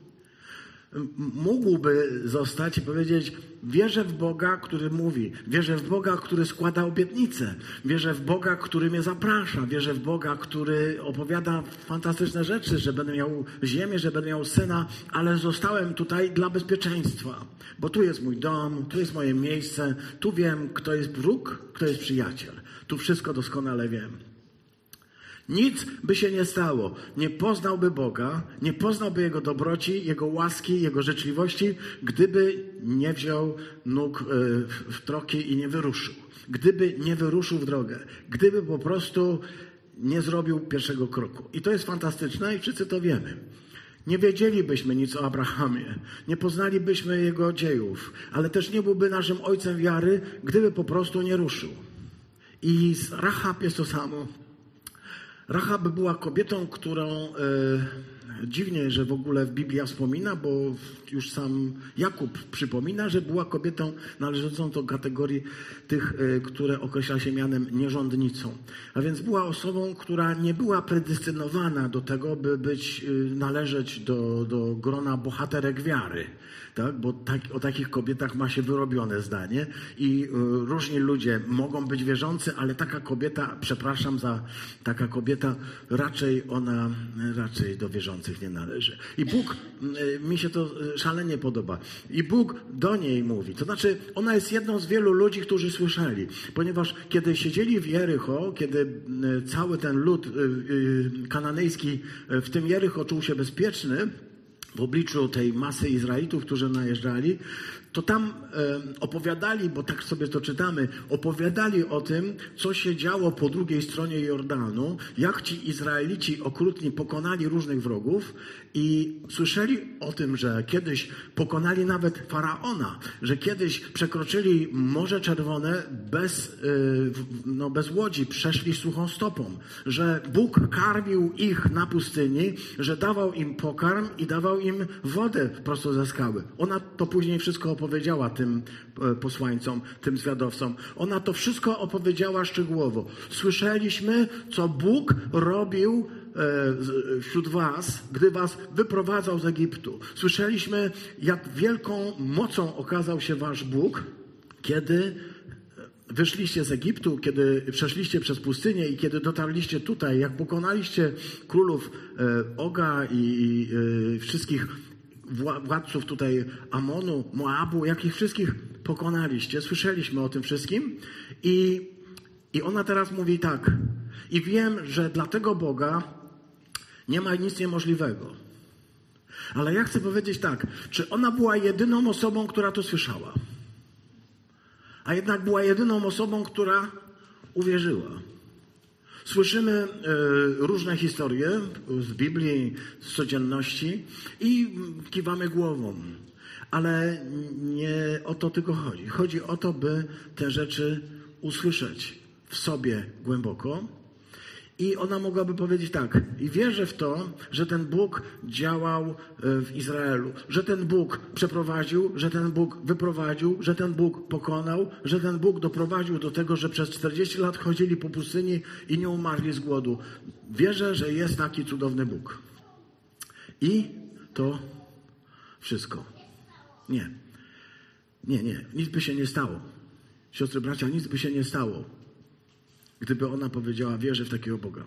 mógłby 1.35 2.21
zostać 2.25 2.79
i 2.79 2.83
powiedzieć: 2.83 3.33
Wierzę 3.63 4.05
w 4.05 4.13
Boga, 4.13 4.57
który 4.57 4.91
mówi, 4.91 5.33
wierzę 5.47 5.77
w 5.77 5.89
Boga, 5.89 6.17
który 6.17 6.47
składa 6.47 6.85
obietnice, 6.85 7.55
wierzę 7.85 8.15
w 8.15 8.21
Boga, 8.21 8.57
który 8.57 8.91
mnie 8.91 9.03
zaprasza, 9.03 9.67
wierzę 9.67 9.95
w 9.95 9.99
Boga, 9.99 10.37
który 10.37 11.03
opowiada 11.03 11.63
fantastyczne 11.63 12.45
rzeczy, 12.45 12.79
że 12.79 12.93
będę 12.93 13.13
miał 13.13 13.45
ziemię, 13.65 13.99
że 13.99 14.11
będę 14.11 14.29
miał 14.29 14.45
syna, 14.45 14.87
ale 15.11 15.37
zostałem 15.37 15.95
tutaj 15.95 16.31
dla 16.31 16.51
bezpieczeństwa, 16.51 17.45
bo 17.79 17.89
tu 17.89 18.03
jest 18.03 18.23
mój 18.23 18.37
dom, 18.37 18.87
tu 18.89 18.99
jest 18.99 19.15
moje 19.15 19.35
miejsce, 19.35 19.95
tu 20.21 20.33
wiem, 20.33 20.69
kto 20.75 20.95
jest 20.95 21.11
wróg, 21.11 21.63
kto 21.73 21.87
jest 21.87 22.01
przyjaciel. 22.01 22.55
Tu 22.87 22.99
wszystko 22.99 23.33
doskonale 23.33 23.89
wiem. 23.89 24.36
Nic 25.49 25.87
by 26.05 26.15
się 26.15 26.31
nie 26.31 26.45
stało. 26.45 26.95
Nie 27.17 27.31
poznałby 27.31 27.91
Boga, 27.91 28.43
nie 28.63 28.73
poznałby 28.73 29.23
Jego 29.23 29.41
dobroci, 29.41 30.05
Jego 30.07 30.27
łaski, 30.27 30.81
Jego 30.81 31.03
życzliwości, 31.03 31.75
gdyby 32.03 32.65
nie 32.83 33.13
wziął 33.13 33.57
nóg 33.87 34.21
e, 34.21 34.25
w 34.93 35.01
troki 35.05 35.53
i 35.53 35.57
nie 35.57 35.69
wyruszył. 35.69 36.15
Gdyby 36.49 36.97
nie 36.99 37.17
wyruszył 37.17 37.59
w 37.59 37.65
drogę. 37.65 37.99
Gdyby 38.29 38.63
po 38.63 38.79
prostu 38.79 39.41
nie 39.99 40.23
zrobił 40.23 40.61
pierwszego 40.61 41.09
kroku. 41.09 41.45
I 41.53 41.63
to 41.63 41.73
jest 41.73 41.85
fantastyczne 41.85 42.57
i 42.57 42.59
wszyscy 42.59 42.87
to 42.87 43.01
wiemy. 43.01 43.37
Nie 44.07 44.19
wiedzielibyśmy 44.19 44.97
nic 44.97 45.17
o 45.17 45.25
Abrahamie, 45.25 45.95
nie 46.29 46.37
poznalibyśmy 46.37 47.23
jego 47.23 47.53
dziejów, 47.53 48.13
ale 48.33 48.51
też 48.51 48.71
nie 48.71 48.83
byłby 48.83 49.11
naszym 49.11 49.39
ojcem 49.43 49.77
wiary, 49.77 50.21
gdyby 50.45 50.73
po 50.73 50.85
prostu 50.85 51.23
nie 51.23 51.37
ruszył. 51.37 51.71
I 52.63 52.95
z 52.95 53.13
Rahab 53.13 53.63
jest 53.63 53.77
to 53.77 53.85
samo. 53.85 54.27
Rahab 55.49 55.89
była 55.89 56.15
kobietą, 56.15 56.67
którą 56.67 57.09
e, 57.09 57.29
dziwnie, 58.45 58.91
że 58.91 59.05
w 59.05 59.13
ogóle 59.13 59.47
Biblia 59.47 59.87
wspomina, 59.87 60.37
bo 60.37 60.49
już 61.13 61.31
sam 61.31 61.73
Jakub 61.99 62.39
przypomina, 62.51 63.09
że 63.09 63.23
była 63.23 63.45
kobietą 63.45 63.93
należącą 64.21 64.71
do 64.71 64.85
kategorii 64.85 65.43
tych, 65.89 66.15
e, 66.37 66.41
które 66.41 66.81
określa 66.81 67.19
się 67.19 67.33
mianem 67.33 67.67
nierządnicą. 67.73 68.57
A 68.95 69.01
więc 69.01 69.21
była 69.21 69.45
osobą, 69.45 69.95
która 69.95 70.35
nie 70.35 70.55
była 70.55 70.83
predestynowana 70.83 71.89
do 71.89 72.01
tego, 72.01 72.37
by 72.37 72.59
być, 72.59 73.05
e, 73.05 73.35
należeć 73.35 74.01
do, 74.01 74.45
do 74.45 74.75
grona 74.75 75.17
bohaterek 75.17 75.83
wiary 75.83 76.27
tak? 76.77 77.01
bo 77.01 77.13
tak, 77.13 77.41
o 77.53 77.61
takich 77.61 77.91
kobietach 77.91 78.35
ma 78.35 78.49
się 78.49 78.63
wyrobione 78.63 79.21
zdanie 79.21 79.67
i 79.99 80.25
y, 80.25 80.29
różni 80.67 80.99
ludzie 80.99 81.41
mogą 81.47 81.87
być 81.87 82.05
wierzący, 82.05 82.53
ale 82.57 82.75
taka 82.75 83.01
kobieta, 83.01 83.57
przepraszam 83.61 84.19
za 84.19 84.43
taka 84.85 85.09
kobieta, 85.09 85.55
raczej 85.91 86.43
ona 86.49 86.91
raczej 87.37 87.77
do 87.77 87.89
wierzących 87.89 88.16
nie 88.43 88.51
należy. 88.51 88.99
I 89.19 89.25
Bóg, 89.25 89.57
y, 89.83 90.21
mi 90.21 90.39
się 90.39 90.51
to 90.51 90.71
y, 90.95 90.99
szalenie 90.99 91.39
podoba. 91.39 91.79
I 92.11 92.23
Bóg 92.23 92.55
do 92.71 92.97
niej 92.97 93.25
mówi. 93.25 93.55
To 93.55 93.65
znaczy, 93.65 93.99
ona 94.15 94.35
jest 94.35 94.53
jedną 94.53 94.79
z 94.79 94.87
wielu 94.87 95.13
ludzi, 95.13 95.41
którzy 95.41 95.71
słyszeli, 95.71 96.27
ponieważ 96.55 96.95
kiedy 97.09 97.37
siedzieli 97.37 97.81
w 97.81 97.87
Jericho, 97.87 98.53
kiedy 98.57 99.01
cały 99.47 99.79
ten 99.79 99.97
lud 99.97 100.29
kananejski 101.29 102.01
w 102.29 102.51
tym 102.51 102.67
Jericho 102.67 103.05
czuł 103.05 103.23
się 103.23 103.35
bezpieczny, 103.35 104.09
w 104.77 104.81
obliczu 104.81 105.29
tej 105.29 105.53
masy 105.53 105.89
Izraelitów, 105.89 106.45
którzy 106.45 106.69
najeżdżali, 106.69 107.39
to 107.97 108.03
tam 108.03 108.35
opowiadali, 109.01 109.69
bo 109.69 109.83
tak 109.83 110.05
sobie 110.05 110.29
to 110.29 110.41
czytamy, 110.41 110.89
opowiadali 111.09 111.89
o 111.89 112.01
tym, 112.01 112.35
co 112.57 112.75
się 112.75 112.97
działo 112.97 113.33
po 113.33 113.49
drugiej 113.49 113.83
stronie 113.83 114.21
Jordanu, 114.21 114.97
jak 115.19 115.43
ci 115.43 115.69
Izraelici 115.69 116.43
okrutni 116.43 116.91
pokonali 116.93 117.49
różnych 117.49 117.83
wrogów 117.83 118.35
i 118.75 119.21
słyszeli 119.29 119.79
o 120.01 120.13
tym, 120.13 120.37
że 120.37 120.65
kiedyś 120.67 121.09
pokonali 121.35 121.85
nawet 121.85 122.19
faraona, 122.29 122.99
że 123.23 123.37
kiedyś 123.37 123.81
przekroczyli 123.81 124.69
Morze 124.73 125.21
Czerwone 125.21 125.83
bez, 126.11 126.49
e, 126.49 126.53
no, 127.47 127.71
bez 127.71 127.91
łodzi, 127.91 128.27
przeszli 128.27 128.75
suchą 128.75 129.09
stopą, 129.09 129.59
że 129.87 130.21
Bóg 130.35 130.61
karmił 130.69 131.33
ich 131.37 131.71
na 131.71 131.87
pustyni, 131.87 132.55
że 132.79 132.97
dawał 132.97 133.33
im 133.33 133.55
pokarm 133.55 134.09
i 134.19 134.27
dawał 134.27 134.61
im 134.61 134.87
wodę 135.05 135.49
prosto 135.65 135.93
ze 135.93 136.07
skały. 136.07 136.43
Ona 136.59 136.81
to 136.81 137.07
później 137.07 137.39
wszystko 137.39 137.71
opowiedziała 137.87 138.31
tym 138.31 138.63
e, 139.03 139.15
posłańcom, 139.15 139.81
tym 140.01 140.19
zwiadowcom. 140.19 140.75
Ona 140.97 141.21
to 141.21 141.33
wszystko 141.33 141.79
opowiedziała 141.79 142.45
szczegółowo. 142.45 143.07
Słyszeliśmy, 143.31 144.29
co 144.53 144.69
Bóg 144.69 145.15
robił 145.33 146.07
e, 147.17 147.21
wśród 147.21 147.49
was, 147.49 148.03
gdy 148.13 148.31
was 148.31 148.59
wyprowadzał 148.75 149.39
z 149.39 149.47
Egiptu. 149.47 150.01
Słyszeliśmy, 150.15 150.91
jak 151.23 151.49
wielką 151.49 152.13
mocą 152.19 152.77
okazał 152.77 153.21
się 153.21 153.35
wasz 153.35 153.65
Bóg, 153.65 154.05
kiedy 154.63 155.15
wyszliście 156.09 156.65
z 156.65 156.73
Egiptu, 156.73 157.19
kiedy 157.19 157.67
przeszliście 157.73 158.21
przez 158.21 158.41
pustynię 158.41 158.89
i 158.89 158.97
kiedy 158.97 159.21
dotarliście 159.21 159.81
tutaj, 159.81 160.19
jak 160.19 160.37
pokonaliście 160.37 161.13
królów 161.49 161.91
e, 162.19 162.57
Oga 162.57 163.05
i, 163.11 163.17
i 163.17 164.19
wszystkich 164.19 164.67
władców 165.65 166.05
tutaj 166.05 166.45
Amonu, 166.71 167.25
Moabu, 167.33 167.85
jak 167.85 168.05
ich 168.05 168.15
wszystkich 168.15 168.55
pokonaliście. 168.85 169.61
Słyszeliśmy 169.61 170.21
o 170.21 170.29
tym 170.29 170.43
wszystkim 170.43 170.97
i, 171.43 171.89
i 172.53 172.63
ona 172.63 172.85
teraz 172.85 173.13
mówi 173.13 173.39
tak. 173.39 173.71
I 174.31 174.43
wiem, 174.43 174.87
że 174.87 175.11
dla 175.11 175.27
tego 175.27 175.55
Boga 175.55 176.03
nie 177.09 177.21
ma 177.21 177.35
nic 177.35 177.59
niemożliwego. 177.59 178.33
Ale 179.55 179.75
ja 179.75 179.85
chcę 179.85 180.01
powiedzieć 180.01 180.39
tak, 180.39 180.67
czy 180.91 181.09
ona 181.09 181.31
była 181.31 181.57
jedyną 181.57 182.09
osobą, 182.09 182.47
która 182.47 182.73
to 182.73 182.83
słyszała? 182.83 183.35
A 185.05 185.15
jednak 185.15 185.45
była 185.45 185.63
jedyną 185.63 186.05
osobą, 186.05 186.45
która 186.45 186.91
uwierzyła. 187.55 188.11
Słyszymy 189.27 189.73
e, 189.73 189.87
różne 190.59 190.97
historie 190.97 191.51
z 192.01 192.13
Biblii, 192.13 192.75
z 193.01 193.15
codzienności 193.15 194.05
i 194.41 194.79
kiwamy 195.11 195.49
głową. 195.49 195.95
Ale 196.71 197.27
nie 197.59 198.21
o 198.25 198.35
to 198.35 198.51
tylko 198.51 198.73
chodzi. 198.75 199.07
Chodzi 199.07 199.43
o 199.43 199.57
to, 199.57 199.73
by 199.73 200.05
te 200.37 200.51
rzeczy 200.51 201.01
usłyszeć 201.41 202.19
w 202.49 202.57
sobie 202.57 203.07
głęboko 203.25 203.89
i 204.79 204.97
ona 204.97 205.19
mogłaby 205.19 205.55
powiedzieć 205.55 205.91
tak, 205.91 206.21
i 206.39 206.51
wierzę 206.51 206.87
w 206.87 206.95
to, 206.95 207.29
że 207.51 207.67
ten 207.67 207.87
Bóg 207.87 208.23
działał 208.45 209.05
e, 209.05 209.15
w 209.61 209.77
Izraelu, 209.77 210.33
że 210.49 210.65
ten 210.65 210.87
Bóg 210.87 211.21
przeprowadził, 211.35 212.13
że 212.15 212.31
ten 212.31 212.53
Bóg 212.53 212.79
wyprowadził, 212.85 213.57
że 213.61 213.75
ten 213.75 213.95
Bóg 213.95 214.29
pokonał, 214.29 214.91
że 215.05 215.21
ten 215.21 215.39
Bóg 215.39 215.61
doprowadził 215.61 216.19
do 216.19 216.31
tego, 216.31 216.57
że 216.57 216.69
przez 216.69 216.91
40 216.91 217.39
lat 217.39 217.57
chodzili 217.57 217.97
po 217.97 218.11
pustyni 218.11 218.61
i 218.89 218.99
nie 218.99 219.09
umarli 219.09 219.53
z 219.53 219.61
głodu. 219.61 219.99
Wierzę, 220.51 220.95
że 220.95 221.13
jest 221.13 221.39
taki 221.39 221.65
cudowny 221.65 222.07
Bóg. 222.07 222.39
I 223.61 223.85
to 224.35 224.59
wszystko. 225.61 226.05
Nie. 226.89 227.11
Nie, 228.25 228.43
nie. 228.43 228.65
Nic 228.75 228.89
by 228.89 229.01
się 229.01 229.15
nie 229.15 229.27
stało. 229.27 229.61
Siostry, 230.33 230.61
bracia, 230.61 230.89
nic 230.89 231.07
by 231.07 231.19
się 231.19 231.31
nie 231.31 231.45
stało 231.45 231.96
Gdyby 233.01 233.29
ona 233.29 233.49
powiedziała, 233.49 233.99
wierzę 233.99 234.25
w 234.25 234.31
takiego 234.31 234.59
Boga, 234.59 234.85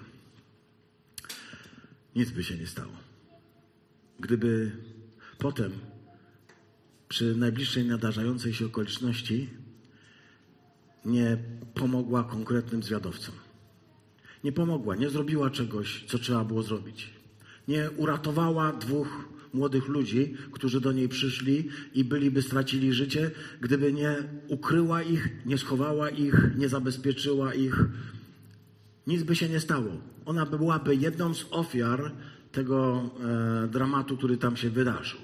nic 2.16 2.32
by 2.32 2.44
się 2.44 2.58
nie 2.58 2.68
stało. 2.68 2.94
Gdyby 4.20 4.72
potem, 5.38 5.72
przy 7.08 7.36
najbliższej 7.36 7.86
nadarzającej 7.86 8.54
się 8.54 8.66
okoliczności, 8.66 9.50
nie 11.06 11.38
pomogła 11.74 12.24
konkretnym 12.24 12.84
zwiadowcom. 12.84 13.36
Nie 14.44 14.52
pomogła, 14.52 14.96
nie 14.96 15.10
zrobiła 15.10 15.50
czegoś, 15.50 16.06
co 16.08 16.20
trzeba 16.20 16.44
było 16.44 16.64
zrobić. 16.64 17.10
Nie 17.68 17.92
uratowała 17.92 18.74
dwóch 18.74 19.30
młodych 19.54 19.88
ludzi, 19.88 20.34
którzy 20.52 20.82
do 20.82 20.92
niej 20.92 21.10
przyszli 21.10 21.70
i 21.94 22.04
byliby 22.04 22.42
stracili 22.42 22.94
życie, 22.94 23.32
gdyby 23.62 23.94
nie 23.94 24.16
ukryła 24.48 25.02
ich, 25.02 25.30
nie 25.46 25.58
schowała 25.58 26.10
ich, 26.10 26.36
nie 26.58 26.70
zabezpieczyła 26.70 27.54
ich. 27.54 27.86
Nic 29.08 29.24
by 29.24 29.36
się 29.36 29.50
nie 29.50 29.60
stało. 29.60 29.92
Ona 30.26 30.46
byłaby 30.46 30.96
jedną 30.96 31.34
z 31.34 31.46
ofiar 31.52 32.12
tego 32.52 33.10
e, 33.64 33.68
dramatu, 33.68 34.18
który 34.18 34.38
tam 34.38 34.58
się 34.58 34.70
wydarzył. 34.70 35.20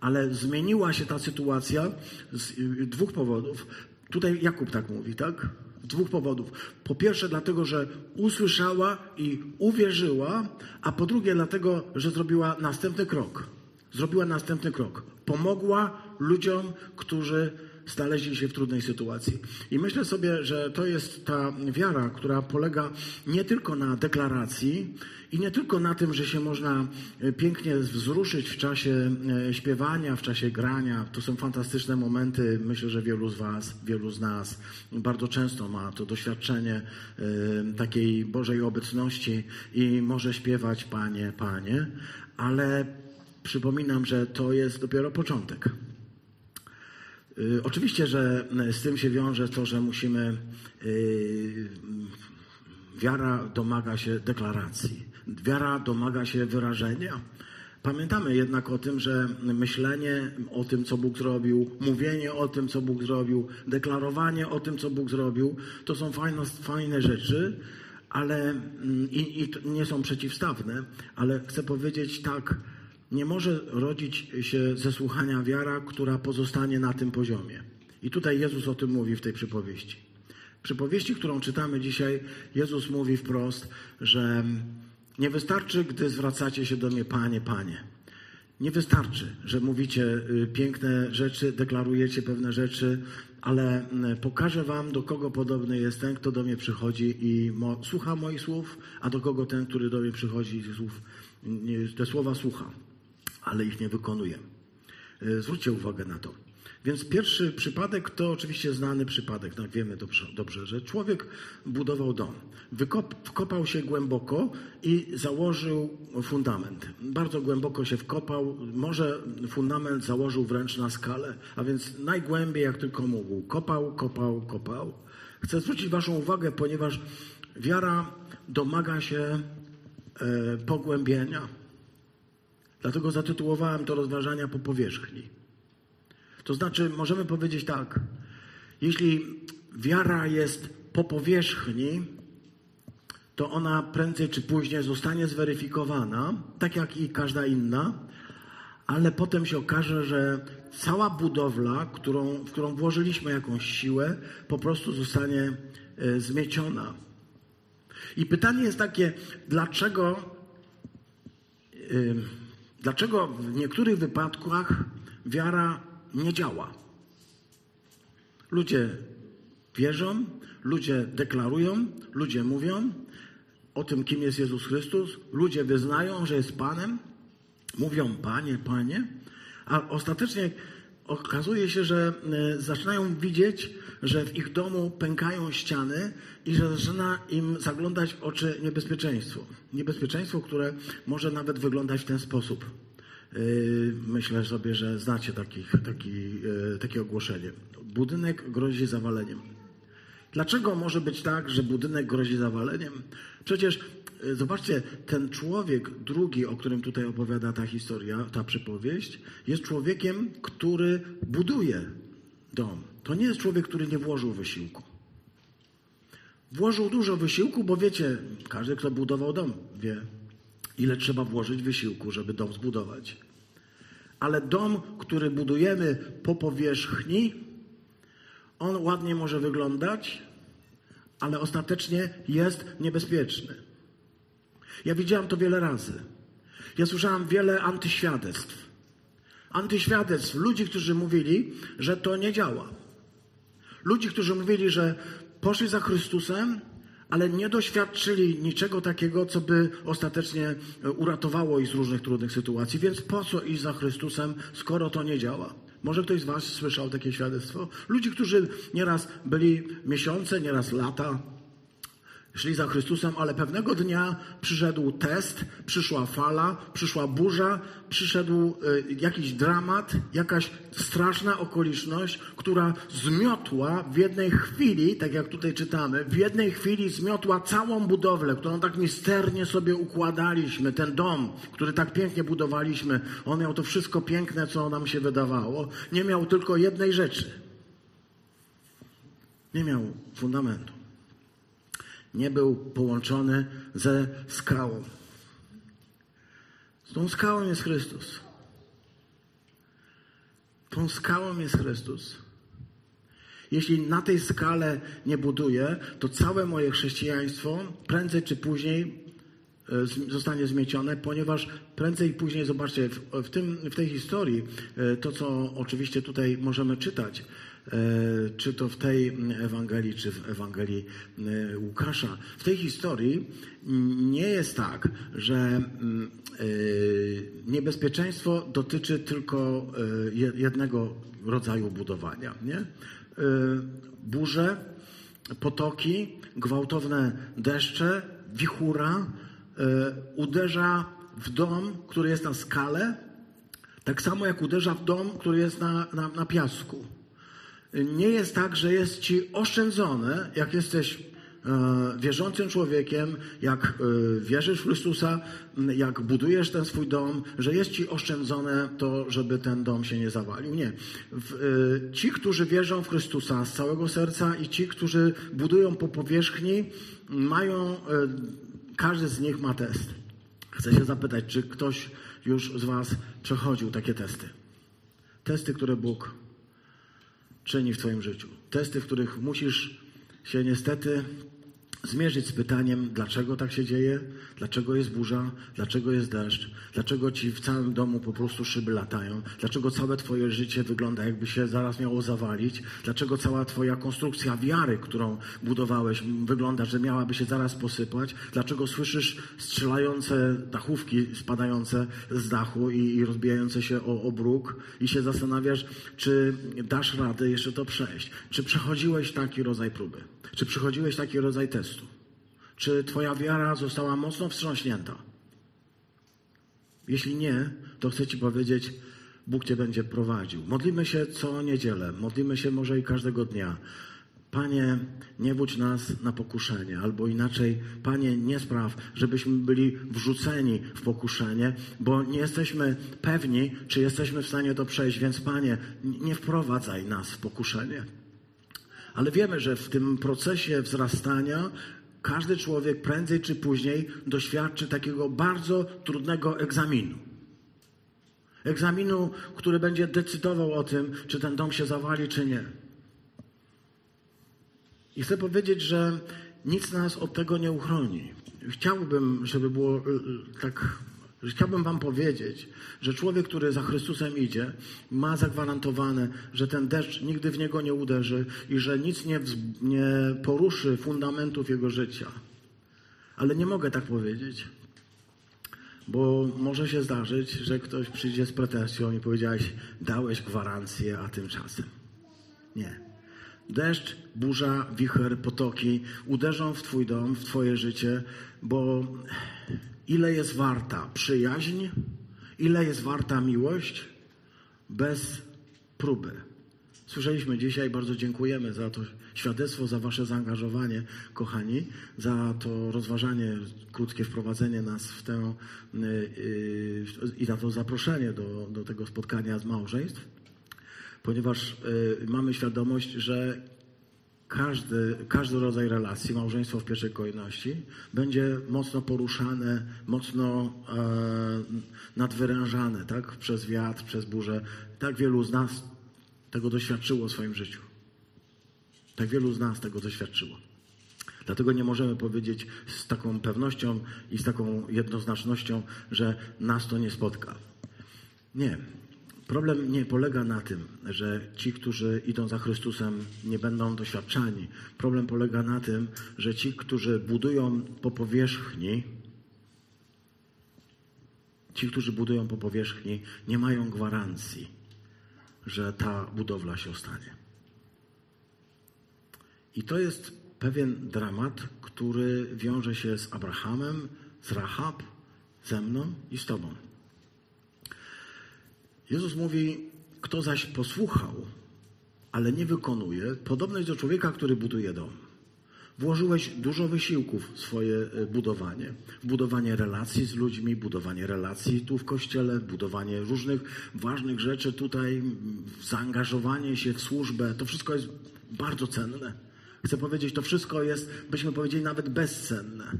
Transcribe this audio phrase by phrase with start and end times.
[0.00, 1.92] Ale zmieniła się ta sytuacja
[2.32, 2.52] z
[2.88, 3.66] dwóch powodów.
[4.10, 5.48] Tutaj Jakub tak mówi, tak?
[5.84, 6.50] Z dwóch powodów.
[6.84, 10.48] Po pierwsze, dlatego, że usłyszała i uwierzyła,
[10.82, 13.57] a po drugie, dlatego, że zrobiła następny krok
[13.92, 15.02] zrobiła następny krok.
[15.24, 17.52] Pomogła ludziom, którzy
[17.88, 19.38] znaleźli się w trudnej sytuacji.
[19.70, 22.90] I myślę sobie, że to jest ta wiara, która polega
[23.26, 24.94] nie tylko na deklaracji
[25.32, 26.86] i nie tylko na tym, że się można
[27.20, 29.10] e, pięknie wzruszyć w czasie
[29.48, 31.04] e, śpiewania, w czasie grania.
[31.12, 32.60] To są fantastyczne momenty.
[32.64, 34.58] Myślę, że wielu z Was, wielu z nas
[34.92, 37.22] bardzo często ma to doświadczenie e,
[37.76, 41.86] takiej Bożej obecności i może śpiewać Panie, Panie,
[42.36, 42.86] ale
[43.48, 45.68] przypominam, że to jest dopiero początek.
[47.38, 50.36] Y, oczywiście, że z tym się wiąże to, że musimy.
[50.84, 51.68] Y,
[52.98, 57.20] wiara domaga się deklaracji, wiara domaga się wyrażenia.
[57.82, 62.82] Pamiętamy jednak o tym, że myślenie o tym, co Bóg zrobił, mówienie o tym, co
[62.82, 67.58] Bóg zrobił, deklarowanie o tym, co Bóg zrobił, to są fajne, fajne rzeczy,
[68.10, 70.82] ale mm, i, i nie są przeciwstawne,
[71.16, 72.54] ale chcę powiedzieć tak,
[73.12, 77.62] nie może rodzić się ze słuchania wiara, która pozostanie na tym poziomie.
[78.02, 79.96] I tutaj Jezus o tym mówi w tej przypowieści.
[80.62, 82.20] Przypowieści, którą czytamy dzisiaj,
[82.54, 83.68] Jezus mówi wprost,
[84.00, 84.44] że
[85.18, 87.84] nie wystarczy, gdy zwracacie się do mnie, Panie, Panie.
[88.60, 93.02] Nie wystarczy, że mówicie y, piękne rzeczy, deklarujecie pewne rzeczy,
[93.40, 97.84] ale y, pokażę wam, do kogo podobny jest ten, kto do mnie przychodzi i mo
[97.84, 101.02] słucha moich słów, a do kogo ten, który do mnie przychodzi i słów,
[101.96, 102.70] te słowa słucha
[103.50, 104.38] ale ich nie wykonuje.
[105.22, 106.34] E, zwróćcie uwagę na to.
[106.84, 111.26] Więc pierwszy przypadek to oczywiście znany przypadek, tak wiemy dobrze, dobrze że człowiek
[111.66, 112.34] budował dom,
[112.72, 116.88] wykop, wkopał się głęboko i założył fundament.
[117.00, 123.06] Bardzo głęboko się wkopał, może fundament założył wręcz na skalę, a więc najgłębiej jak tylko
[123.06, 123.42] mógł.
[123.42, 124.92] Kopał, kopał, kopał.
[125.44, 127.00] Chcę zwrócić Waszą uwagę, ponieważ
[127.56, 128.14] wiara
[128.48, 129.42] domaga się
[130.20, 131.57] e, pogłębienia.
[132.82, 135.22] Dlatego zatytułowałem to rozważania po powierzchni.
[136.44, 138.00] To znaczy, możemy powiedzieć tak,
[138.80, 139.26] jeśli
[139.76, 142.02] wiara jest po powierzchni,
[143.36, 147.92] to ona prędzej czy później zostanie zweryfikowana, tak jak i każda inna,
[148.86, 154.16] ale potem się okaże, że cała budowla, którą, w którą włożyliśmy jakąś siłę,
[154.48, 155.52] po prostu zostanie
[155.96, 156.94] e, zmieciona.
[158.16, 159.12] I pytanie jest takie,
[159.48, 160.16] dlaczego,
[161.74, 161.78] e,
[162.80, 164.84] dlaczego w niektórych wypadkach
[165.26, 165.80] wiara
[166.14, 166.72] nie działa?
[168.50, 168.96] Ludzie
[169.76, 170.24] wierzą,
[170.64, 172.92] ludzie deklarują, ludzie mówią
[173.74, 176.98] o tym, kim jest Jezus Chrystus, ludzie wyznają, że jest Panem,
[177.78, 179.06] mówią Panie, Panie,
[179.66, 180.50] a ostatecznie
[181.08, 183.70] okazuje się, że e, zaczynają widzieć,
[184.02, 186.12] że w ich domu pękają ściany
[186.46, 189.40] i że zaczyna im zaglądać w oczy niebezpieczeństwo.
[189.72, 190.72] Niebezpieczeństwo, które
[191.06, 192.64] może nawet wyglądać w ten sposób.
[192.64, 193.38] E,
[194.06, 196.12] myślę sobie, że znacie takich, taki,
[196.74, 197.52] e, takie ogłoszenie.
[197.84, 199.38] Budynek grozi zawaleniem.
[200.32, 202.92] Dlaczego może być tak, że budynek grozi zawaleniem?
[203.44, 203.78] Przecież
[204.34, 211.00] zobaczcie, ten człowiek drugi, o którym tutaj opowiada ta historia, ta przypowieść, jest człowiekiem, który
[211.26, 211.84] buduje
[212.52, 212.82] dom.
[213.02, 214.82] To nie jest człowiek, który nie włożył wysiłku.
[216.52, 220.00] Włożył dużo wysiłku, bo wiecie, każdy, kto budował dom, wie,
[220.78, 223.16] ile trzeba włożyć wysiłku, żeby dom zbudować.
[224.20, 227.34] Ale dom, który budujemy po powierzchni,
[228.58, 230.22] on ładnie może wyglądać,
[231.20, 233.67] ale ostatecznie jest niebezpieczny.
[234.84, 235.92] Ja widziałam to wiele razy.
[236.78, 238.68] Ja słyszałam wiele antyświadectw.
[239.50, 242.68] Antyświadectw, ludzi, którzy mówili, że to nie działa.
[243.84, 244.94] Ludzi, którzy mówili, że
[245.40, 246.60] poszli za Chrystusem,
[247.10, 250.54] ale nie doświadczyli niczego takiego, co by ostatecznie
[250.96, 252.78] uratowało ich z różnych trudnych sytuacji.
[252.78, 255.54] Więc po co iść za Chrystusem, skoro to nie działa?
[255.82, 257.68] Może ktoś z Was słyszał takie świadectwo?
[257.88, 261.22] Ludzi, którzy nieraz byli miesiące, nieraz lata,
[262.38, 268.56] szli za Chrystusem, ale pewnego dnia przyszedł test, przyszła fala, przyszła burza, przyszedł
[268.90, 276.04] y, jakiś dramat, jakaś straszna okoliczność, która zmiotła w jednej chwili, tak jak tutaj czytamy,
[276.04, 281.92] w jednej chwili zmiotła całą budowlę, którą tak misternie sobie układaliśmy, ten dom, który tak
[281.92, 283.00] pięknie budowaliśmy.
[283.24, 285.68] On miał to wszystko piękne, co nam się wydawało.
[285.92, 287.30] Nie miał tylko jednej rzeczy.
[289.54, 289.82] Nie miał
[290.14, 290.77] fundamentu
[292.18, 294.84] nie był połączony ze skałą.
[296.94, 298.20] Tą skałą jest Chrystus.
[300.70, 302.16] Tą skałą jest Chrystus.
[303.50, 309.04] Jeśli na tej skale nie buduję, to całe moje chrześcijaństwo prędzej czy później
[309.68, 314.42] e, zostanie zmiecione, ponieważ prędzej i później, zobaczcie, w, tym, w tej historii,
[314.76, 317.24] e, to co oczywiście tutaj możemy czytać,
[318.36, 320.86] czy to w tej Ewangelii, czy w Ewangelii
[321.18, 322.18] e, Łukasza.
[322.38, 323.26] W tej historii
[323.96, 326.44] nie jest tak, że mm, e,
[327.46, 329.66] niebezpieczeństwo dotyczy tylko
[330.34, 332.34] jednego rodzaju budowania.
[332.42, 332.64] Nie?
[334.02, 334.56] Burze,
[335.40, 338.02] potoki, gwałtowne deszcze,
[338.34, 339.06] wichura
[340.16, 340.84] uderza
[341.16, 342.96] w dom, który jest na skale,
[343.84, 346.84] tak samo jak uderza w dom, który jest na, na, na piasku
[347.74, 354.60] nie jest tak, że jest ci oszczędzone, jak jesteś e, wierzącym człowiekiem, jak e, wierzysz
[354.60, 355.20] w Chrystusa,
[355.76, 360.10] jak budujesz ten swój dom, że jest ci oszczędzone to, żeby ten dom się nie
[360.10, 360.54] zawalił.
[360.54, 360.66] Nie.
[360.66, 360.72] E,
[361.92, 366.64] ci, którzy wierzą w Chrystusa z całego serca i ci, którzy budują po powierzchni,
[367.08, 367.76] mają,
[368.76, 369.94] każdy z nich ma test.
[370.50, 371.90] Chcę się zapytać, czy ktoś
[372.26, 374.28] już z Was przechodził takie testy?
[375.24, 376.17] Testy, które Bóg
[377.48, 378.28] czyni w Twoim życiu.
[378.50, 379.80] Testy, w których musisz
[380.24, 381.04] się niestety
[381.88, 384.00] zmierzyć z pytaniem, dlaczego tak się dzieje,
[384.36, 389.22] dlaczego jest burza, dlaczego jest deszcz, dlaczego ci w całym domu po prostu szyby latają,
[389.40, 394.78] dlaczego całe twoje życie wygląda jakby się zaraz miało zawalić, dlaczego cała twoja konstrukcja wiary,
[394.78, 402.70] którą budowałeś, wygląda, że miałaby się zaraz posypać, dlaczego słyszysz strzelające dachówki spadające z dachu
[402.70, 407.64] i, i rozbijające się o, o bruk i się zastanawiasz, czy dasz radę jeszcze to
[407.64, 410.17] przejść, czy przechodziłeś taki rodzaj próby.
[410.38, 411.86] Czy przychodziłeś taki rodzaj testu?
[412.56, 414.94] Czy Twoja wiara została mocno wstrząśnięta?
[416.88, 418.72] Jeśli nie, to chcę Ci powiedzieć,
[419.26, 420.42] Bóg Cię będzie prowadził.
[420.46, 423.56] Modlimy się co niedzielę, modlimy się może i każdego dnia.
[424.30, 424.78] Panie,
[425.18, 431.56] nie wódź nas na pokuszenie, albo inaczej, Panie, nie spraw, żebyśmy byli wrzuceni w pokuszenie,
[431.80, 437.10] bo nie jesteśmy pewni, czy jesteśmy w stanie to przejść, więc Panie, nie wprowadzaj nas
[437.10, 437.97] w pokuszenie.
[438.98, 441.50] Ale wiemy, że w tym procesie wzrastania
[442.02, 446.98] każdy człowiek prędzej czy później doświadczy takiego bardzo trudnego egzaminu.
[448.44, 452.44] Egzaminu, który będzie decydował o tym, czy ten dom się zawali, czy nie.
[454.96, 456.00] I chcę powiedzieć, że
[456.44, 458.12] nic nas od tego nie uchroni.
[458.48, 460.78] Chciałbym, żeby było y, y, tak.
[461.22, 462.48] Chciałbym Wam powiedzieć,
[462.80, 464.52] że człowiek, który za Chrystusem idzie,
[464.90, 469.20] ma zagwarantowane, że ten deszcz nigdy w niego nie uderzy i że nic nie,
[469.62, 469.86] nie
[470.24, 472.06] poruszy fundamentów jego życia.
[473.16, 474.44] Ale nie mogę tak powiedzieć,
[475.88, 481.64] bo może się zdarzyć, że ktoś przyjdzie z pretensją i powiedziałeś, dałeś gwarancję, a tymczasem.
[482.56, 482.80] Nie.
[483.50, 488.02] Deszcz, burza, wicher, potoki uderzą w Twój dom, w Twoje życie,
[488.42, 488.86] bo
[489.88, 491.68] ile jest warta przyjaźń,
[492.38, 493.84] ile jest warta miłość
[494.70, 495.22] bez
[495.78, 496.12] próby.
[496.86, 498.80] Słyszeliśmy dzisiaj, bardzo dziękujemy za to
[499.14, 500.82] świadectwo, za Wasze zaangażowanie,
[501.14, 501.66] kochani,
[501.98, 503.38] za to rozważanie,
[503.72, 505.34] krótkie wprowadzenie nas w tę
[505.74, 510.18] yy, yy, i za to zaproszenie do, do tego spotkania z małżeństw
[511.02, 511.56] ponieważ
[512.02, 513.42] y, mamy świadomość, że
[514.28, 517.56] każdy, każdy rodzaj relacji, małżeństwo w pierwszej kolejności,
[517.94, 520.82] będzie mocno poruszane, mocno e,
[521.96, 523.16] nadwyrężane tak?
[523.16, 524.40] przez wiatr, przez burzę.
[524.78, 525.64] Tak wielu z nas
[526.30, 527.60] tego doświadczyło w swoim życiu.
[528.96, 530.36] Tak wielu z nas tego doświadczyło.
[531.26, 536.90] Dlatego nie możemy powiedzieć z taką pewnością i z taką jednoznacznością, że nas to nie
[536.90, 537.34] spotka.
[538.34, 538.58] Nie.
[539.28, 544.48] Problem nie polega na tym, że ci, którzy idą za Chrystusem, nie będą doświadczani.
[544.78, 545.88] Problem polega na tym,
[546.18, 548.82] że ci, którzy budują po powierzchni,
[551.54, 554.48] ci, którzy budują po powierzchni, nie mają gwarancji,
[555.46, 557.14] że ta budowla się ostanie.
[559.54, 563.88] I to jest pewien dramat, który wiąże się z Abrahamem,
[564.22, 564.82] z Rahab,
[565.44, 566.67] ze mną i z Tobą.
[568.90, 569.58] Jezus mówi,
[570.00, 571.14] kto zaś posłuchał,
[572.12, 574.90] ale nie wykonuje, podobność do człowieka, który buduje dom.
[575.78, 581.78] Włożyłeś dużo wysiłków w swoje e, budowanie, w budowanie relacji z ludźmi, budowanie relacji tu
[581.78, 585.02] w kościele, budowanie różnych ważnych rzeczy tutaj,
[585.62, 587.34] zaangażowanie się w służbę.
[587.34, 587.88] To wszystko jest
[588.30, 589.12] bardzo cenne.
[589.64, 592.72] Chcę powiedzieć, to wszystko jest, byśmy powiedzieli, nawet bezcenne.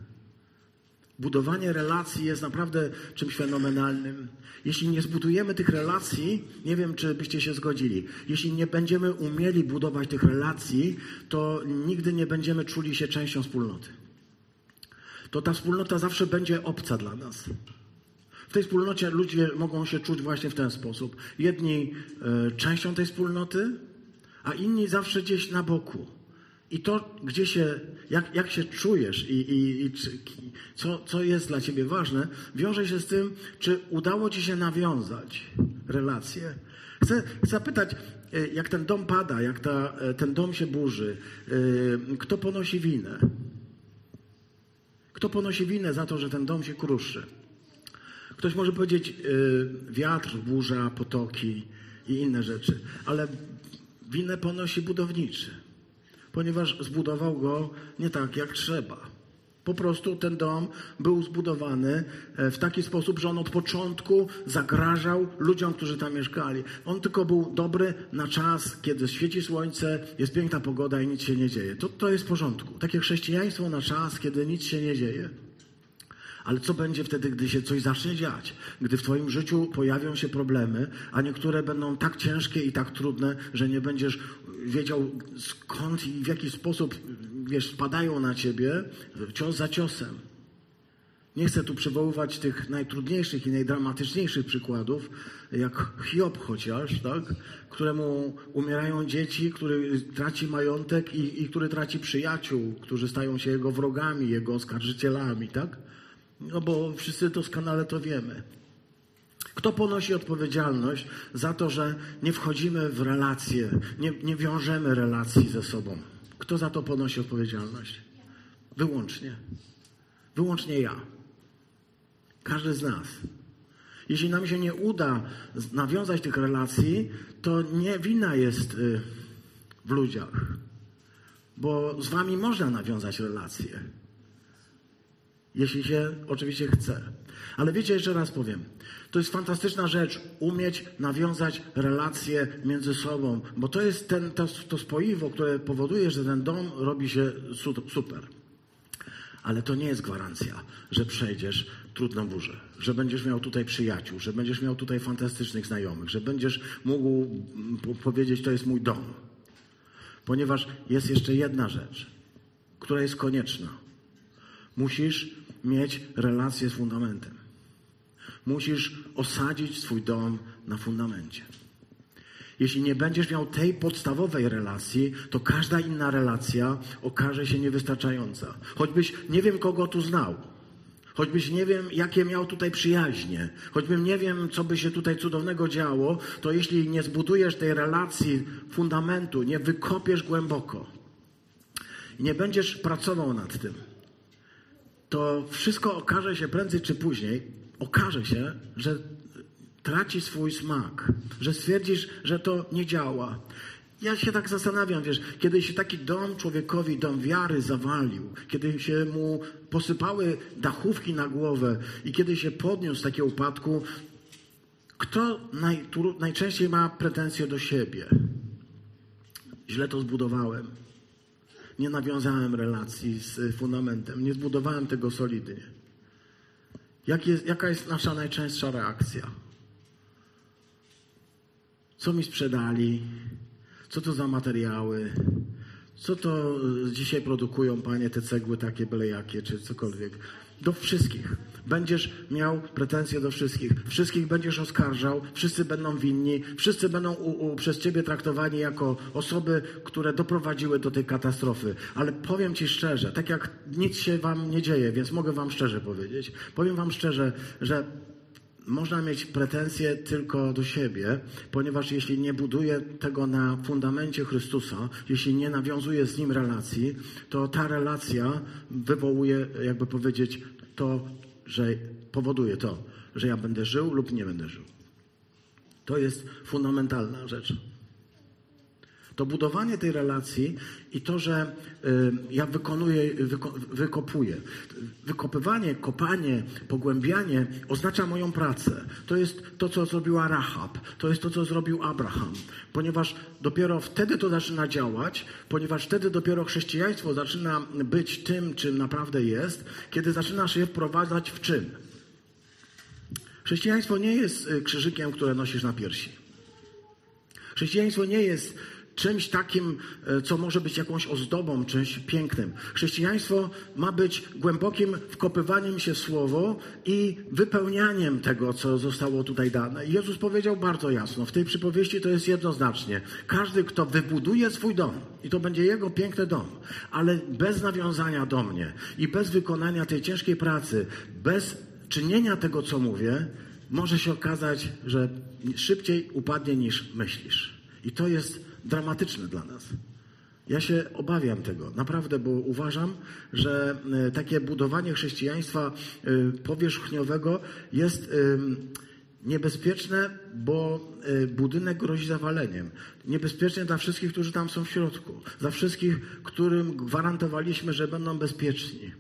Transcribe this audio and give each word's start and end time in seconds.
Budowanie 1.18 1.72
relacji 1.72 2.24
jest 2.24 2.42
naprawdę 2.42 2.90
czymś 3.14 3.37
fenomenalnym. 3.37 4.28
Jeśli 4.64 4.88
nie 4.88 5.02
zbudujemy 5.02 5.54
tych 5.54 5.68
relacji, 5.68 6.44
nie 6.64 6.76
wiem, 6.76 6.94
czy 6.94 7.14
byście 7.14 7.40
się 7.40 7.54
zgodzili, 7.54 8.07
jeśli 8.28 8.52
nie 8.52 8.66
będziemy 8.66 9.12
umieli 9.12 9.64
budować 9.64 10.09
tych 10.09 10.22
relacji, 10.22 10.96
to 11.28 11.62
nigdy 11.87 12.12
nie 12.12 12.26
będziemy 12.26 12.64
czuli 12.64 12.94
się 12.94 13.09
częścią 13.09 13.42
wspólnoty. 13.42 13.88
To 15.31 15.42
ta 15.42 15.52
wspólnota 15.52 15.98
zawsze 15.98 16.26
będzie 16.26 16.64
obca 16.64 16.96
dla 16.96 17.16
nas. 17.16 17.44
W 18.48 18.52
tej 18.52 18.62
wspólnocie 18.62 19.11
ludzie 19.11 19.50
mogą 19.57 19.85
się 19.85 20.00
czuć 20.00 20.22
właśnie 20.22 20.50
w 20.50 20.54
ten 20.54 20.70
sposób. 20.70 21.16
Jedni 21.38 21.94
y, 22.48 22.57
częścią 22.57 22.94
tej 22.94 23.07
wspólnoty, 23.07 23.70
a 24.44 24.52
inni 24.52 24.88
zawsze 24.88 25.22
gdzieś 25.22 25.50
na 25.50 25.62
boku. 25.62 26.17
I 26.70 26.81
to, 26.81 27.16
gdzie 27.24 27.46
się, 27.46 27.81
jak, 28.11 28.35
jak 28.35 28.50
się 28.50 28.64
czujesz 28.64 29.31
i, 29.31 29.35
i, 29.35 29.87
i 29.87 29.92
co, 30.74 31.04
co 31.07 31.22
jest 31.22 31.48
dla 31.48 31.61
ciebie 31.61 31.85
ważne, 31.85 32.28
wiąże 32.54 32.88
się 32.88 32.98
z 32.98 33.07
tym, 33.07 33.35
czy 33.59 33.81
udało 33.90 34.31
ci 34.31 34.42
się 34.42 34.57
nawiązać 34.57 35.46
relacje. 35.87 36.54
Chcę 37.04 37.22
zapytać, 37.42 37.96
e, 38.33 38.48
jak 38.48 38.68
ten 38.68 38.87
dom 38.87 39.07
pada, 39.07 39.42
jak 39.42 39.61
ta, 39.61 39.96
e, 40.00 40.14
ten 40.14 40.35
dom 40.35 40.54
się 40.54 40.66
burzy, 40.66 41.16
e, 41.48 42.16
kto 42.16 42.38
ponosi 42.38 42.81
winę? 42.81 43.18
Kto 45.12 45.28
ponosi 45.28 45.66
winę 45.66 45.92
za 45.92 46.07
to, 46.07 46.18
że 46.18 46.31
ten 46.31 46.46
dom 46.46 46.62
się 46.62 46.74
kruszy? 46.74 47.26
Ktoś 48.37 48.54
może 48.54 48.72
powiedzieć 48.72 49.14
wiatr, 49.90 50.37
burza, 50.37 50.90
potoki 50.90 51.66
i 52.09 52.14
inne 52.14 52.42
rzeczy, 52.42 52.81
ale 53.07 53.28
winę 54.11 54.38
ponosi 54.38 54.83
budowniczy 54.83 55.50
ponieważ 56.38 56.77
zbudował 56.81 57.38
go 57.38 57.70
nie 57.98 58.11
tak 58.11 58.37
jak 58.37 58.53
trzeba. 58.53 58.96
Po 59.64 59.74
prostu 59.74 60.16
ten 60.16 60.37
dom 60.37 60.68
był 61.01 61.22
zbudowany 61.22 62.05
e, 62.37 62.51
w 62.51 62.59
taki 62.59 62.83
sposób, 62.83 63.18
że 63.18 63.29
on 63.29 63.38
od 63.38 63.51
początku 63.51 64.29
zagrażał 64.46 65.27
ludziom, 65.38 65.74
którzy 65.74 65.96
tam 65.96 66.14
mieszkali. 66.14 66.64
On 66.85 67.01
tylko 67.01 67.24
był 67.24 67.53
dobry 67.55 67.94
na 68.12 68.29
czas, 68.29 68.77
kiedy 68.83 69.09
świeci 69.09 69.42
słońce, 69.42 70.07
jest 70.18 70.33
piękna 70.33 70.61
pogoda 70.61 71.01
i 71.01 71.07
nic 71.07 71.22
się 71.22 71.37
nie 71.37 71.48
dzieje. 71.48 71.77
To, 71.77 71.88
to 71.88 72.09
jest 72.09 72.24
w 72.24 72.29
porządku. 72.29 72.79
Takie 72.79 72.98
chrześcijaństwo 72.98 73.68
na 73.68 73.81
czas, 73.81 74.18
kiedy 74.18 74.46
nic 74.46 74.62
się 74.62 74.83
nie 74.83 74.96
dzieje. 74.96 75.29
Ale 76.44 76.61
co 76.61 76.74
będzie 76.74 77.05
wtedy, 77.05 77.31
gdy 77.31 77.48
się 77.48 77.62
coś 77.62 77.83
zacznie 77.83 78.14
dziać? 78.14 78.55
Gdy 78.81 78.96
w 78.96 79.03
Twoim 79.03 79.31
życiu 79.31 79.66
pojawią 79.74 80.14
się 80.14 80.29
problemy, 80.29 80.90
a 81.12 81.22
niektóre 81.22 81.62
będą 81.62 81.96
tak 81.96 82.16
ciężkie 82.16 82.62
i 82.62 82.72
tak 82.72 82.90
trudne, 82.90 83.37
że 83.55 83.68
nie 83.68 83.81
będziesz 83.81 84.18
wiedział 84.68 85.11
skąd 85.38 86.07
i 86.07 86.24
w 86.24 86.26
jaki 86.26 86.50
sposób, 86.50 86.94
wiesz, 87.44 87.70
spadają 87.70 88.20
na 88.20 88.35
Ciebie 88.35 88.85
cios 89.35 89.57
za 89.57 89.68
ciosem. 89.68 90.18
Nie 91.37 91.46
chcę 91.46 91.64
tu 91.64 91.74
przywoływać 91.74 92.38
tych 92.38 92.70
najtrudniejszych 92.70 93.46
i 93.46 93.50
najdramatyczniejszych 93.50 94.46
przykładów, 94.46 95.11
jak 95.52 95.92
Hiob 96.04 96.38
chociaż, 96.38 97.00
tak? 97.00 97.35
któremu 97.70 98.37
umierają 98.52 99.04
dzieci, 99.04 99.52
który 99.52 100.00
traci 100.00 100.46
majątek 100.46 101.14
i, 101.14 101.42
i 101.42 101.48
który 101.48 101.68
traci 101.68 101.98
przyjaciół, 101.98 102.74
którzy 102.81 103.09
stają 103.09 103.38
się 103.38 103.50
jego 103.50 103.72
wrogami, 103.72 104.31
jego 104.31 104.54
oskarżycielami, 104.54 105.48
tak? 105.48 105.76
No 106.40 106.61
bo 106.61 106.92
wszyscy 106.96 107.31
doskonale 107.31 107.85
to 107.85 108.00
wiemy. 108.00 108.42
Kto 109.59 109.73
ponosi 109.73 110.14
odpowiedzialność 110.14 111.07
za 111.35 111.55
to, 111.55 111.71
że 111.71 111.94
nie 112.23 112.33
wchodzimy 112.33 112.88
w 112.88 113.01
relacje, 113.01 113.71
nie, 113.99 114.11
nie 114.23 114.37
wiążemy 114.37 114.94
relacji 114.94 115.49
ze 115.49 115.62
sobą? 115.62 115.99
Kto 116.38 116.59
za 116.59 116.71
to 116.71 116.83
ponosi 116.83 117.21
odpowiedzialność? 117.21 118.01
Wyłącznie. 118.77 119.37
Wyłącznie 120.37 120.81
ja. 120.81 121.01
Każdy 122.42 122.75
z 122.75 122.83
nas. 122.83 123.09
Jeśli 124.09 124.31
nam 124.31 124.47
się 124.47 124.59
nie 124.59 124.75
uda 124.75 125.23
nawiązać 125.73 126.21
tych 126.21 126.37
relacji, 126.37 127.11
to 127.42 127.62
nie 127.62 127.99
wina 127.99 128.35
jest 128.35 128.75
y, 128.75 129.01
w 129.85 129.90
ludziach. 129.90 130.47
bo 131.57 132.03
z 132.03 132.09
wami 132.09 132.37
można 132.37 132.71
nawiązać 132.71 133.21
relacje. 133.21 133.81
Jeśli 135.55 135.85
się 135.85 136.14
oczywiście 136.29 136.66
chce. 136.68 137.03
Ale 137.57 137.73
wiecie, 137.73 137.94
jeszcze 137.94 138.12
raz 138.12 138.31
powiem. 138.31 138.64
To 139.11 139.18
jest 139.18 139.33
fantastyczna 139.33 139.87
rzecz, 139.87 140.21
umieć 140.40 140.85
nawiązać 140.99 141.62
relacje 141.75 142.47
między 142.64 142.94
sobą, 142.94 143.40
bo 143.57 143.68
to 143.68 143.83
jest 143.83 144.09
ten, 144.09 144.31
to, 144.31 144.47
to 144.47 144.79
spoiwo, 144.79 145.31
które 145.31 145.59
powoduje, 145.59 146.11
że 146.11 146.25
ten 146.25 146.42
dom 146.42 146.71
robi 146.77 147.09
się 147.09 147.33
super. 147.88 148.21
Ale 149.42 149.62
to 149.62 149.75
nie 149.75 149.87
jest 149.87 150.03
gwarancja, 150.03 150.55
że 150.90 151.05
przejdziesz 151.05 151.66
trudną 151.94 152.29
burzę, 152.29 152.61
że 152.79 152.94
będziesz 152.94 153.25
miał 153.25 153.40
tutaj 153.40 153.64
przyjaciół, 153.64 154.18
że 154.18 154.33
będziesz 154.33 154.62
miał 154.62 154.75
tutaj 154.75 155.01
fantastycznych 155.01 155.66
znajomych, 155.66 156.11
że 156.11 156.21
będziesz 156.21 156.61
mógł 156.85 157.27
powiedzieć, 158.03 158.42
to 158.42 158.51
jest 158.51 158.66
mój 158.66 158.81
dom. 158.81 159.05
Ponieważ 160.25 160.68
jest 160.90 161.11
jeszcze 161.11 161.35
jedna 161.35 161.68
rzecz, 161.68 162.07
która 162.81 163.03
jest 163.03 163.16
konieczna. 163.16 163.68
Musisz 164.77 165.31
mieć 165.64 166.01
relację 166.16 166.71
z 166.71 166.73
fundamentem. 166.73 167.38
Musisz 168.48 168.94
osadzić 169.14 169.78
swój 169.78 170.02
dom 170.02 170.38
na 170.66 170.76
fundamencie. 170.76 171.42
Jeśli 172.61 172.82
nie 172.82 172.94
będziesz 172.94 173.30
miał 173.30 173.46
tej 173.46 173.74
podstawowej 173.74 174.48
relacji, 174.48 175.12
to 175.30 175.40
każda 175.40 175.80
inna 175.80 176.11
relacja 176.11 176.78
okaże 177.02 177.46
się 177.46 177.58
niewystarczająca. 177.58 178.54
Choćbyś 178.76 179.12
nie 179.28 179.42
wiem, 179.42 179.58
kogo 179.58 179.87
tu 179.87 180.00
znał. 180.00 180.34
Choćbyś 181.14 181.50
nie 181.50 181.66
wiem, 181.66 181.88
jakie 181.92 182.24
miał 182.24 182.46
tutaj 182.46 182.70
przyjaźnie, 182.70 183.48
choćbym 183.70 184.04
nie 184.04 184.18
wiem, 184.18 184.48
co 184.50 184.64
by 184.64 184.78
się 184.78 184.90
tutaj 184.90 185.16
cudownego 185.16 185.68
działo, 185.68 186.18
to 186.40 186.52
jeśli 186.52 186.88
nie 186.88 187.02
zbudujesz 187.02 187.56
tej 187.56 187.74
relacji, 187.74 188.44
fundamentu, 188.70 189.42
nie 189.42 189.58
wykopiesz 189.58 190.22
głęboko 190.22 190.87
i 192.18 192.22
nie 192.22 192.34
będziesz 192.34 192.76
pracował 192.76 193.34
nad 193.34 193.58
tym, 193.58 193.74
to 195.08 195.46
wszystko 195.50 195.96
okaże 195.96 196.37
się 196.37 196.48
prędzej 196.48 196.80
czy 196.80 196.94
później, 196.94 197.58
okaże 197.79 198.25
się, 198.25 198.53
że 198.77 198.99
traci 199.83 200.21
swój 200.21 200.53
smak, 200.53 201.12
że 201.41 201.55
stwierdzisz, 201.55 202.09
że 202.25 202.38
to 202.38 202.67
nie 202.73 202.87
działa. 202.87 203.38
Ja 204.03 204.17
się 204.17 204.33
tak 204.33 204.49
zastanawiam, 204.49 205.03
wiesz, 205.03 205.21
kiedy 205.38 205.62
się 205.62 205.75
taki 205.75 205.99
dom 205.99 206.37
człowiekowi, 206.37 206.99
dom 206.99 207.21
wiary 207.21 207.62
zawalił, 207.62 208.35
kiedy 208.49 208.79
się 208.79 209.05
mu 209.05 209.41
posypały 209.71 210.38
dachówki 210.57 211.14
na 211.14 211.29
głowę 211.29 211.79
i 212.05 212.12
kiedy 212.12 212.37
się 212.37 212.51
podniósł 212.51 213.01
z 213.01 213.03
takiego 213.03 213.27
upadku, 213.27 213.83
kto 214.99 215.41
naj, 215.53 215.85
najczęściej 216.21 216.69
ma 216.69 216.88
pretensje 216.88 217.47
do 217.47 217.59
siebie? 217.59 218.07
Źle 219.71 219.88
to 219.88 220.01
zbudowałem. 220.01 220.67
Nie 221.79 221.91
nawiązałem 221.91 222.55
relacji 222.55 223.19
z 223.19 223.57
fundamentem, 223.57 224.25
nie 224.25 224.35
zbudowałem 224.35 224.87
tego 224.87 225.11
solidnie. 225.11 225.79
Jak 227.09 227.27
jest, 227.27 227.47
jaka 227.47 227.68
jest 227.68 227.88
nasza 227.88 228.14
najczęstsza 228.14 228.71
reakcja? 228.71 229.31
Co 231.99 232.12
mi 232.12 232.25
sprzedali? 232.25 233.03
Co 233.88 234.01
to 234.01 234.12
za 234.12 234.29
materiały? 234.29 235.12
Co 235.97 236.16
to 236.16 236.59
y, 236.88 236.92
dzisiaj 236.92 237.23
produkują, 237.23 237.83
panie, 237.83 238.11
te 238.11 238.23
cegły 238.23 238.59
takie 238.59 238.87
byle 238.87 239.07
jakie, 239.07 239.42
czy 239.42 239.59
cokolwiek? 239.59 240.18
Do 240.61 240.73
wszystkich. 240.73 241.37
Będziesz 241.68 242.11
miał 242.31 242.61
pretensje 242.61 243.20
do 243.20 243.31
wszystkich. 243.31 243.72
Wszystkich 243.87 244.26
będziesz 244.26 244.59
oskarżał, 244.59 245.20
wszyscy 245.35 245.64
będą 245.64 245.96
winni, 245.96 246.42
wszyscy 246.57 246.88
będą 246.88 247.14
u, 247.14 247.46
u, 247.46 247.57
przez 247.57 247.78
ciebie 247.78 248.02
traktowani 248.02 248.59
jako 248.59 248.96
osoby, 249.14 249.62
które 249.85 250.12
doprowadziły 250.12 250.78
do 250.78 250.90
tej 250.90 251.04
katastrofy. 251.04 251.74
Ale 251.94 252.12
powiem 252.12 252.54
ci 252.54 252.68
szczerze, 252.68 253.12
tak 253.12 253.28
jak 253.28 253.50
nic 253.76 253.96
się 253.96 254.18
wam 254.18 254.50
nie 254.50 254.62
dzieje, 254.62 254.92
więc 254.92 255.12
mogę 255.12 255.33
wam 255.33 255.50
szczerze 255.50 255.81
powiedzieć. 255.81 256.33
Powiem 256.54 256.76
wam 256.76 256.90
szczerze, 256.90 257.33
że 257.61 257.85
można 258.68 259.02
mieć 259.02 259.24
pretensje 259.24 259.96
tylko 259.96 260.52
do 260.52 260.64
siebie, 260.64 261.20
ponieważ 261.50 261.92
jeśli 261.92 262.18
nie 262.18 262.35
buduje 262.35 262.81
tego 262.81 263.26
na 263.26 263.57
fundamencie 263.64 264.24
Chrystusa, 264.24 264.88
jeśli 265.09 265.35
nie 265.35 265.50
nawiązuje 265.50 266.07
z 266.07 266.18
Nim 266.18 266.33
relacji, 266.33 266.96
to 267.31 267.48
ta 267.48 267.68
relacja 267.68 268.40
wywołuje, 268.70 269.46
jakby 269.64 269.87
powiedzieć, 269.87 270.40
to, 270.76 271.09
że 271.48 271.74
powoduje 272.12 272.56
to, 272.56 272.78
że 273.14 273.26
ja 273.28 273.37
będę 273.37 273.64
żył 273.64 273.94
lub 273.94 274.12
nie 274.12 274.24
będę 274.24 274.48
żył. 274.48 274.64
To 275.84 275.98
jest 275.98 276.26
fundamentalna 276.44 277.28
rzecz 277.28 277.54
to 279.18 279.26
budowanie 279.26 279.78
tej 279.78 279.92
relacji 279.92 280.57
i 280.92 281.00
to, 281.00 281.18
że 281.18 281.52
y, 281.85 282.12
ja 282.31 282.46
wykonuję, 282.46 283.14
wyko, 283.14 283.54
wykopuję. 283.72 284.37
Wykopywanie, 285.07 285.74
kopanie, 285.74 286.42
pogłębianie 286.68 287.46
oznacza 287.68 288.07
moją 288.07 288.33
pracę. 288.33 288.85
To 289.07 289.16
jest 289.16 289.42
to, 289.59 289.68
co 289.68 289.87
zrobiła 289.87 290.28
Rahab. 290.28 290.78
To 290.98 291.09
jest 291.09 291.22
to, 291.22 291.31
co 291.31 291.44
zrobił 291.44 291.83
Abraham. 291.83 292.33
Ponieważ 292.72 293.14
dopiero 293.40 293.81
wtedy 293.81 294.18
to 294.18 294.28
zaczyna 294.28 294.68
działać, 294.68 295.26
ponieważ 295.48 295.85
wtedy 295.85 296.11
dopiero 296.11 296.44
chrześcijaństwo 296.44 297.14
zaczyna 297.14 297.61
być 297.85 298.18
tym, 298.18 298.54
czym 298.54 298.78
naprawdę 298.78 299.22
jest, 299.22 299.64
kiedy 299.90 300.12
zaczyna 300.12 300.48
się 300.48 300.66
wprowadzać 300.66 301.31
w 301.31 301.40
czyn. 301.40 301.70
Chrześcijaństwo 303.44 303.96
nie 303.96 304.14
jest 304.14 304.50
y, 304.50 304.62
krzyżykiem, 304.62 305.12
które 305.12 305.35
nosisz 305.35 305.62
na 305.62 305.72
piersi. 305.72 306.11
Chrześcijaństwo 307.54 308.04
nie 308.04 308.22
jest 308.22 308.59
czymś 308.98 309.28
takim, 309.28 309.78
e, 310.06 310.22
co 310.22 310.38
może 310.38 310.61
być 310.61 310.78
jakąś 310.78 311.06
ozdobą, 311.06 311.64
czymś 311.64 311.98
pięknym. 311.98 312.52
Chrześcijaństwo 312.74 313.50
ma 313.76 313.92
być 313.92 314.24
głębokim 314.37 314.96
wkopywaniem 315.08 315.78
się 315.78 315.94
w 315.94 315.98
słowo 315.98 316.58
i 316.84 317.16
wypełnianiem 317.32 318.20
tego, 318.20 318.52
co 318.52 318.78
zostało 318.78 319.24
tutaj 319.24 319.50
dane. 319.50 319.87
Jezus 319.87 320.18
powiedział 320.18 320.56
bardzo 320.56 320.90
jasno, 320.90 321.26
w 321.26 321.32
tej 321.32 321.44
przypowieści 321.44 322.00
to 322.00 322.08
jest 322.08 322.28
jednoznacznie. 322.28 323.00
Każdy, 323.26 323.64
kto 323.64 323.87
wybuduje 323.87 324.50
swój 324.50 324.74
dom, 324.74 324.94
i 325.24 325.30
to 325.30 325.40
będzie 325.40 325.64
jego 325.64 325.90
piękny 325.90 326.26
dom, 326.26 326.46
ale 326.90 327.18
bez 327.28 327.62
nawiązania 327.62 328.26
do 328.26 328.42
mnie 328.42 328.72
i 328.98 329.08
bez 329.08 329.30
wykonania 329.30 329.87
tej 329.87 330.02
ciężkiej 330.02 330.37
pracy, 330.37 330.87
bez 331.22 331.56
czynienia 331.88 332.37
tego, 332.37 332.62
co 332.62 332.78
mówię, 332.78 333.26
może 333.70 333.98
się 333.98 334.12
okazać, 334.12 334.68
że 334.87 335.08
szybciej 335.56 336.08
upadnie 336.12 336.56
niż 336.56 336.94
myślisz. 336.94 337.54
I 337.84 337.90
to 337.90 338.08
jest 338.08 338.47
dramatyczne 338.68 339.28
dla 339.28 339.44
nas. 339.44 339.68
Ja 340.48 340.61
się 340.61 340.85
obawiam 340.94 341.42
tego, 341.42 341.70
naprawdę, 341.76 342.18
bo 342.18 342.31
uważam, 342.31 342.94
że 343.33 343.76
e, 344.07 344.11
takie 344.11 344.40
budowanie 344.40 344.92
chrześcijaństwa 344.92 345.72
e, 346.04 346.33
powierzchniowego 346.33 347.40
jest 347.72 348.11
niebezpieczne, 349.24 350.11
bo 350.35 350.88
e, 351.02 351.26
budynek 351.26 351.78
grozi 351.78 352.07
zawaleniem. 352.07 352.70
Niebezpieczne 353.04 353.64
dla 353.64 353.76
wszystkich, 353.76 354.12
którzy 354.12 354.33
tam 354.33 354.48
są 354.48 354.64
w 354.64 354.70
środku. 354.70 355.20
Dla 355.40 355.50
wszystkich, 355.50 356.00
którym 356.22 356.76
gwarantowaliśmy, 356.76 357.72
że 357.72 357.88
będą 357.88 358.18
bezpieczni. 358.18 358.92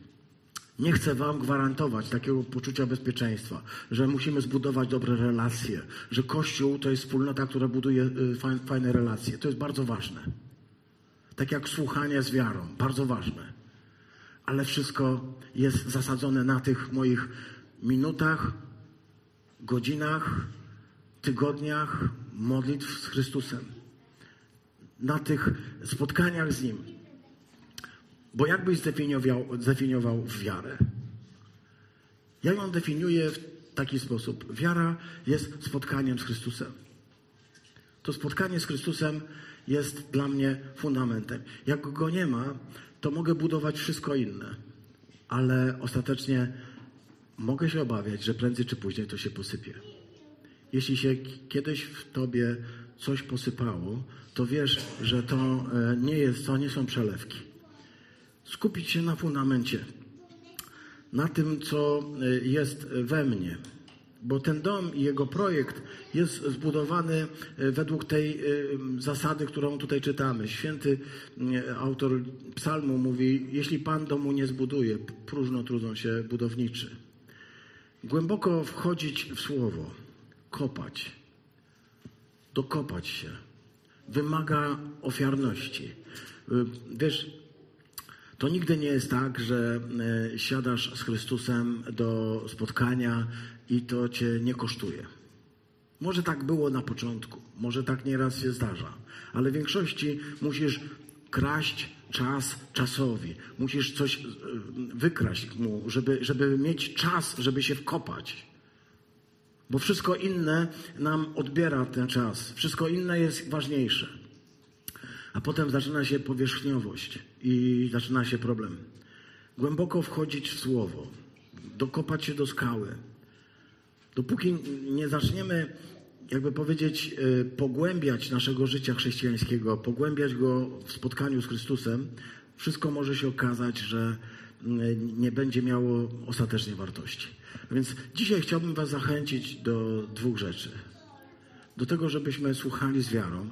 Nie 0.78 0.92
chcę 0.92 1.14
Wam 1.14 1.38
gwarantować 1.38 2.08
takiego 2.08 2.42
poczucia 2.42 2.86
bezpieczeństwa, 2.86 3.62
że 3.90 4.06
musimy 4.06 4.40
zbudować 4.40 4.88
dobre 4.88 5.16
relacje, 5.16 5.82
że 6.10 6.22
Kościół 6.22 6.78
to 6.78 6.90
jest 6.90 7.02
wspólnota, 7.02 7.46
która 7.46 7.68
buduje 7.68 8.02
y, 8.02 8.58
fajne 8.66 8.92
relacje. 8.92 9.38
To 9.38 9.48
jest 9.48 9.58
bardzo 9.58 9.84
ważne. 9.84 10.20
Tak 11.36 11.52
jak 11.52 11.68
słuchanie 11.68 12.22
z 12.22 12.30
wiarą, 12.30 12.68
bardzo 12.78 13.06
ważne. 13.06 13.52
Ale 14.46 14.64
wszystko 14.64 15.34
jest 15.54 15.86
zasadzone 15.86 16.44
na 16.44 16.60
tych 16.60 16.92
moich 16.92 17.28
minutach, 17.82 18.52
godzinach, 19.60 20.46
tygodniach 21.22 22.04
modlitw 22.32 23.00
z 23.00 23.06
Chrystusem. 23.06 23.64
Na 25.00 25.18
tych 25.18 25.50
spotkaniach 25.84 26.52
z 26.52 26.62
Nim 26.62 26.97
bo 28.38 28.46
jak 28.46 28.64
byś 28.64 28.78
zdefiniował, 28.78 29.46
zdefiniował 29.60 30.24
wiarę? 30.24 30.78
Ja 32.42 32.52
ją 32.52 32.70
definiuję 32.70 33.30
w 33.30 33.38
taki 33.74 33.98
sposób. 33.98 34.54
Wiara 34.54 34.96
jest 35.26 35.64
spotkaniem 35.64 36.18
z 36.18 36.22
Chrystusem. 36.22 36.72
To 38.02 38.12
spotkanie 38.12 38.60
z 38.60 38.66
Chrystusem 38.66 39.20
jest 39.68 40.10
dla 40.10 40.28
mnie 40.28 40.60
fundamentem. 40.76 41.42
Jak 41.66 41.80
go 41.92 42.10
nie 42.10 42.26
ma, 42.26 42.54
to 43.00 43.10
mogę 43.10 43.34
budować 43.34 43.78
wszystko 43.78 44.14
inne, 44.14 44.54
ale 45.28 45.78
ostatecznie 45.80 46.52
mogę 47.38 47.70
się 47.70 47.82
obawiać, 47.82 48.24
że 48.24 48.34
prędzej 48.34 48.66
czy 48.66 48.76
później 48.76 49.06
to 49.06 49.16
się 49.18 49.30
posypie. 49.30 49.74
Jeśli 50.72 50.96
się 50.96 51.16
kiedyś 51.48 51.82
w 51.82 52.12
tobie 52.12 52.56
coś 52.98 53.22
posypało, 53.22 54.02
to 54.34 54.46
wiesz, 54.46 54.78
że 55.02 55.22
to 55.22 55.36
e, 55.36 55.96
nie 55.96 56.18
jest, 56.18 56.46
to 56.46 56.56
nie 56.56 56.70
są 56.70 56.86
przelewki 56.86 57.47
skupić 58.52 58.90
się 58.90 59.02
na 59.02 59.16
fundamencie, 59.16 59.84
na 61.12 61.28
tym, 61.28 61.60
co 61.60 62.02
e, 62.22 62.48
jest 62.48 62.86
we 62.86 63.24
mnie. 63.24 63.58
Bo 64.22 64.40
ten 64.40 64.62
dom 64.62 64.94
i 64.94 65.02
jego 65.02 65.26
projekt 65.26 65.82
jest 66.14 66.42
zbudowany 66.42 67.26
e, 67.58 67.70
według 67.70 68.04
tej 68.04 68.40
e, 68.40 68.42
zasady, 68.98 69.46
którą 69.46 69.78
tutaj 69.78 70.00
czytamy. 70.00 70.48
Święty 70.48 70.98
autor 71.78 72.20
psalmu 72.54 72.98
mówi, 72.98 73.46
jeśli 73.52 73.78
Pan 73.78 74.04
domu 74.04 74.32
nie 74.32 74.46
zbuduje, 74.46 74.98
próżno 75.26 75.62
trudzą 75.62 75.94
się 75.94 76.22
budowniczy. 76.22 76.96
Głęboko 78.04 78.64
wchodzić 78.64 79.24
w 79.24 79.40
słowo, 79.40 79.90
kopać, 80.50 81.12
dokopać 82.54 83.06
się, 83.06 83.28
wymaga 84.08 84.78
ofiarności. 85.02 85.90
Wiesz, 86.90 87.30
to 88.38 88.48
nigdy 88.48 88.76
nie 88.76 88.86
jest 88.86 89.10
tak, 89.10 89.40
że 89.40 89.80
e, 90.34 90.38
siadasz 90.38 90.94
z 90.94 91.02
Chrystusem 91.02 91.84
do 91.92 92.44
spotkania 92.48 93.26
i 93.70 93.82
to 93.82 94.08
cię 94.08 94.26
nie 94.40 94.54
kosztuje. 94.54 95.06
Może 96.00 96.22
tak 96.22 96.44
było 96.44 96.70
na 96.70 96.82
początku, 96.82 97.40
może 97.56 97.84
tak 97.84 98.04
nieraz 98.04 98.38
się 98.38 98.52
zdarza, 98.52 98.94
ale 99.32 99.50
w 99.50 99.54
większości 99.54 100.20
musisz 100.40 100.80
kraść 101.30 101.90
czas 102.10 102.56
czasowi. 102.72 103.34
Musisz 103.58 103.92
coś 103.92 104.16
e, 104.16 104.26
wykraść 104.94 105.54
mu, 105.54 105.90
żeby, 105.90 106.18
żeby 106.20 106.58
mieć 106.58 106.94
czas, 106.94 107.38
żeby 107.38 107.62
się 107.62 107.74
wkopać. 107.74 108.46
Bo 109.70 109.78
wszystko 109.78 110.14
inne 110.14 110.66
nam 110.98 111.26
odbiera 111.34 111.86
ten 111.86 112.06
czas. 112.06 112.52
Wszystko 112.52 112.88
inne 112.88 113.20
jest 113.20 113.50
ważniejsze. 113.50 114.08
A 115.38 115.40
potem 115.40 115.70
zaczyna 115.70 116.04
się 116.04 116.18
powierzchniowość 116.18 117.18
i 117.42 117.88
zaczyna 117.92 118.24
się 118.24 118.38
problem. 118.38 118.76
Głęboko 119.58 120.02
wchodzić 120.02 120.50
w 120.50 120.60
słowo, 120.60 121.06
dokopać 121.78 122.24
się 122.24 122.34
do 122.34 122.46
skały. 122.46 122.88
Dopóki 124.16 124.54
nie 124.90 125.08
zaczniemy, 125.08 125.72
jakby 126.30 126.52
powiedzieć, 126.52 127.14
e, 127.40 127.44
pogłębiać 127.44 128.30
naszego 128.30 128.66
życia 128.66 128.94
chrześcijańskiego, 128.94 129.76
pogłębiać 129.76 130.34
go 130.34 130.70
w 130.84 130.92
spotkaniu 130.92 131.42
z 131.42 131.46
Chrystusem, 131.46 132.08
wszystko 132.56 132.90
może 132.90 133.16
się 133.16 133.28
okazać, 133.28 133.78
że 133.78 134.16
mm, 134.64 135.20
nie 135.20 135.32
będzie 135.32 135.62
miało 135.62 136.10
ostatecznie 136.26 136.74
wartości. 136.74 137.28
Więc 137.70 137.96
dzisiaj 138.14 138.40
chciałbym 138.40 138.74
Was 138.74 138.88
zachęcić 138.88 139.54
do 139.54 140.02
dwóch 140.14 140.38
rzeczy. 140.38 140.70
Do 141.76 141.86
tego, 141.86 142.08
żebyśmy 142.08 142.54
słuchali 142.54 143.02
z 143.02 143.08
wiarą, 143.12 143.48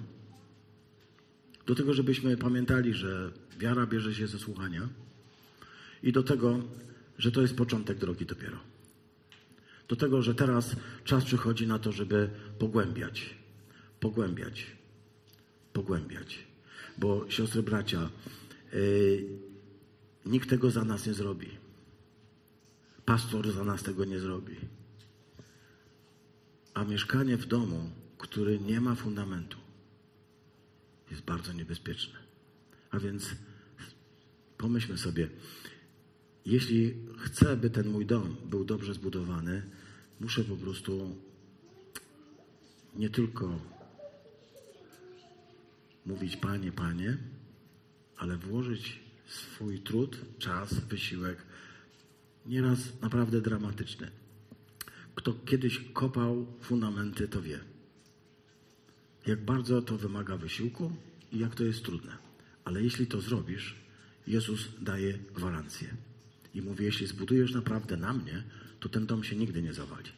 do 1.66 1.74
tego, 1.74 1.94
żebyśmy 1.94 2.36
pamiętali, 2.36 2.94
że 2.94 3.32
wiara 3.58 3.86
bierze 3.86 4.14
się 4.14 4.26
ze 4.26 4.38
słuchania 4.38 4.88
i 6.02 6.12
do 6.12 6.22
tego, 6.22 6.60
że 7.18 7.32
to 7.32 7.42
jest 7.42 7.56
początek 7.56 7.98
drogi 7.98 8.26
dopiero. 8.26 8.58
Do 9.88 9.96
tego, 9.96 10.22
że 10.22 10.34
teraz 10.34 10.76
czas 11.04 11.24
przychodzi 11.24 11.66
na 11.66 11.78
to, 11.78 11.92
żeby 11.92 12.30
pogłębiać, 12.58 13.34
pogłębiać, 14.00 14.66
pogłębiać. 15.72 16.38
Bo 16.98 17.30
siostry, 17.30 17.62
bracia, 17.62 18.10
yy, 18.72 19.24
nikt 20.26 20.50
tego 20.50 20.70
za 20.70 20.84
nas 20.84 21.06
nie 21.06 21.14
zrobi. 21.14 21.48
Pastor 23.04 23.52
za 23.52 23.64
nas 23.64 23.82
tego 23.82 24.04
nie 24.04 24.20
zrobi. 24.20 24.56
A 26.74 26.84
mieszkanie 26.84 27.36
w 27.36 27.46
domu, 27.46 27.90
który 28.18 28.60
nie 28.60 28.80
ma 28.80 28.94
fundamentu, 28.94 29.65
jest 31.10 31.22
bardzo 31.22 31.52
niebezpieczne. 31.52 32.18
A 32.90 32.98
więc 32.98 33.30
pomyślmy 34.58 34.98
sobie, 34.98 35.28
jeśli 36.46 36.94
chcę, 37.18 37.56
by 37.56 37.70
ten 37.70 37.88
mój 37.88 38.06
dom 38.06 38.36
był 38.44 38.64
dobrze 38.64 38.94
zbudowany, 38.94 39.62
muszę 40.20 40.44
po 40.44 40.56
prostu 40.56 41.16
nie 42.94 43.10
tylko 43.10 43.60
mówić 46.06 46.36
Panie, 46.36 46.72
Panie, 46.72 47.16
ale 48.16 48.36
włożyć 48.36 49.00
swój 49.26 49.80
trud, 49.80 50.38
czas, 50.38 50.74
wysiłek, 50.74 51.38
nieraz 52.46 53.00
naprawdę 53.00 53.40
dramatyczny. 53.40 54.10
Kto 55.14 55.34
kiedyś 55.34 55.80
kopał 55.92 56.46
fundamenty, 56.60 57.28
to 57.28 57.42
wie 57.42 57.75
jak 59.26 59.44
bardzo 59.44 59.82
to 59.82 59.96
wymaga 59.96 60.36
wysiłku 60.36 60.92
i 61.32 61.38
jak 61.38 61.54
to 61.54 61.64
jest 61.64 61.84
trudne. 61.84 62.16
Ale 62.64 62.82
jeśli 62.82 63.06
to 63.06 63.20
zrobisz, 63.20 63.74
Jezus 64.26 64.68
daje 64.80 65.18
gwarancję. 65.34 65.88
I 66.54 66.62
mówi, 66.62 66.84
jeśli 66.84 67.06
zbudujesz 67.06 67.54
naprawdę 67.54 67.96
na 67.96 68.12
mnie, 68.12 68.42
to 68.80 68.88
ten 68.88 69.06
dom 69.06 69.24
się 69.24 69.36
nigdy 69.36 69.62
nie 69.62 69.72
zawali. 69.72 70.10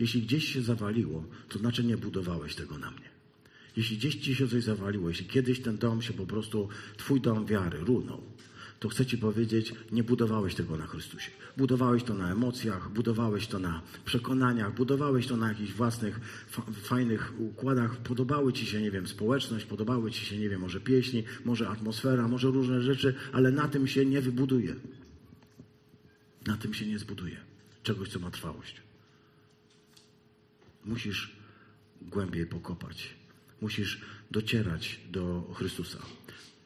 Jeśli 0.00 0.22
gdzieś 0.22 0.52
się 0.52 0.62
zawaliło, 0.62 1.24
to 1.48 1.58
znaczy 1.58 1.84
nie 1.84 1.96
budowałeś 1.96 2.54
tego 2.54 2.78
na 2.78 2.90
mnie. 2.90 3.08
Jeśli 3.76 3.96
gdzieś 3.96 4.14
ci 4.16 4.34
się 4.34 4.48
coś 4.48 4.64
zawaliło, 4.64 5.08
jeśli 5.08 5.26
kiedyś 5.26 5.60
ten 5.60 5.78
dom 5.78 6.02
się 6.02 6.12
po 6.12 6.26
prostu, 6.26 6.68
twój 6.96 7.20
dom 7.20 7.46
wiary 7.46 7.78
runął, 7.78 8.22
to 8.82 8.88
chcę 8.88 9.06
Ci 9.06 9.18
powiedzieć, 9.18 9.74
nie 9.92 10.04
budowałeś 10.04 10.54
tego 10.54 10.76
na 10.76 10.86
Chrystusie. 10.86 11.30
Budowałeś 11.56 12.02
to 12.02 12.14
na 12.14 12.32
emocjach, 12.32 12.92
budowałeś 12.92 13.46
to 13.46 13.58
na 13.58 13.82
przekonaniach, 14.04 14.74
budowałeś 14.74 15.26
to 15.26 15.36
na 15.36 15.48
jakichś 15.48 15.72
własnych, 15.72 16.20
fa 16.48 16.62
fajnych 16.62 17.32
układach. 17.38 17.96
Podobały 17.96 18.52
Ci 18.52 18.66
się, 18.66 18.80
nie 18.80 18.90
wiem, 18.90 19.06
społeczność, 19.06 19.64
podobały 19.64 20.10
Ci 20.10 20.26
się, 20.26 20.38
nie 20.38 20.48
wiem, 20.48 20.60
może 20.60 20.80
pieśni, 20.80 21.24
może 21.44 21.68
atmosfera, 21.68 22.28
może 22.28 22.48
różne 22.48 22.82
rzeczy, 22.82 23.14
ale 23.32 23.52
na 23.52 23.68
tym 23.68 23.86
się 23.86 24.06
nie 24.06 24.20
wybuduje. 24.20 24.74
Na 26.46 26.56
tym 26.56 26.74
się 26.74 26.86
nie 26.86 26.98
zbuduje. 26.98 27.36
Czegoś, 27.82 28.08
co 28.08 28.18
ma 28.18 28.30
trwałość. 28.30 28.82
Musisz 30.84 31.36
głębiej 32.00 32.46
pokopać. 32.46 33.14
Musisz 33.60 34.00
docierać 34.30 35.00
do 35.10 35.54
Chrystusa. 35.54 35.98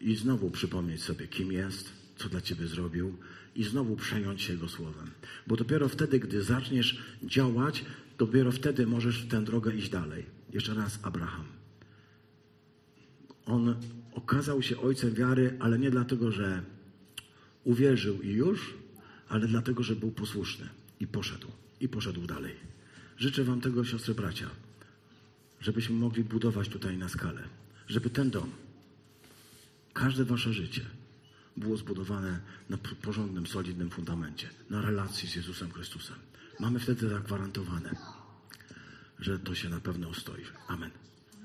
I 0.00 0.16
znowu 0.16 0.50
przypomnieć 0.50 1.02
sobie, 1.02 1.26
kim 1.26 1.52
jest, 1.52 2.05
co 2.16 2.28
dla 2.28 2.40
Ciebie 2.40 2.66
zrobił 2.66 3.16
i 3.54 3.64
znowu 3.64 3.96
przejąć 3.96 4.42
się 4.42 4.52
Jego 4.52 4.68
słowem. 4.68 5.10
Bo 5.46 5.56
dopiero 5.56 5.88
wtedy, 5.88 6.20
gdy 6.20 6.42
zaczniesz 6.42 7.02
działać, 7.22 7.84
dopiero 8.18 8.52
wtedy 8.52 8.86
możesz 8.86 9.22
w 9.24 9.28
tę 9.28 9.44
drogę 9.44 9.74
iść 9.74 9.88
dalej. 9.88 10.26
Jeszcze 10.52 10.74
raz 10.74 10.98
Abraham. 11.02 11.46
On 13.46 13.76
okazał 14.12 14.62
się 14.62 14.80
ojcem 14.80 15.14
wiary, 15.14 15.56
ale 15.60 15.78
nie 15.78 15.90
dlatego, 15.90 16.32
że 16.32 16.62
uwierzył 17.64 18.22
i 18.22 18.28
już, 18.28 18.74
ale 19.28 19.48
dlatego, 19.48 19.82
że 19.82 19.96
był 19.96 20.10
posłuszny 20.10 20.68
i 21.00 21.06
poszedł. 21.06 21.48
I 21.80 21.88
poszedł 21.88 22.26
dalej. 22.26 22.54
Życzę 23.18 23.44
Wam 23.44 23.60
tego, 23.60 23.84
siostry 23.84 24.14
bracia, 24.14 24.50
żebyśmy 25.60 25.96
mogli 25.96 26.24
budować 26.24 26.68
tutaj 26.68 26.96
na 26.96 27.08
skalę. 27.08 27.42
Żeby 27.88 28.10
ten 28.10 28.30
dom, 28.30 28.50
każde 29.92 30.24
Wasze 30.24 30.52
życie, 30.52 30.80
było 31.56 31.76
zbudowane 31.76 32.40
na 32.70 32.78
porządnym, 33.02 33.46
solidnym 33.46 33.90
fundamencie, 33.90 34.48
na 34.70 34.82
relacji 34.82 35.28
z 35.28 35.36
Jezusem 35.36 35.72
Chrystusem. 35.72 36.16
Mamy 36.60 36.78
wtedy 36.78 37.08
zagwarantowane, 37.08 37.90
że 39.18 39.38
to 39.38 39.54
się 39.54 39.68
na 39.68 39.80
pewno 39.80 40.08
ostoi. 40.08 40.42
Amen. 40.68 40.90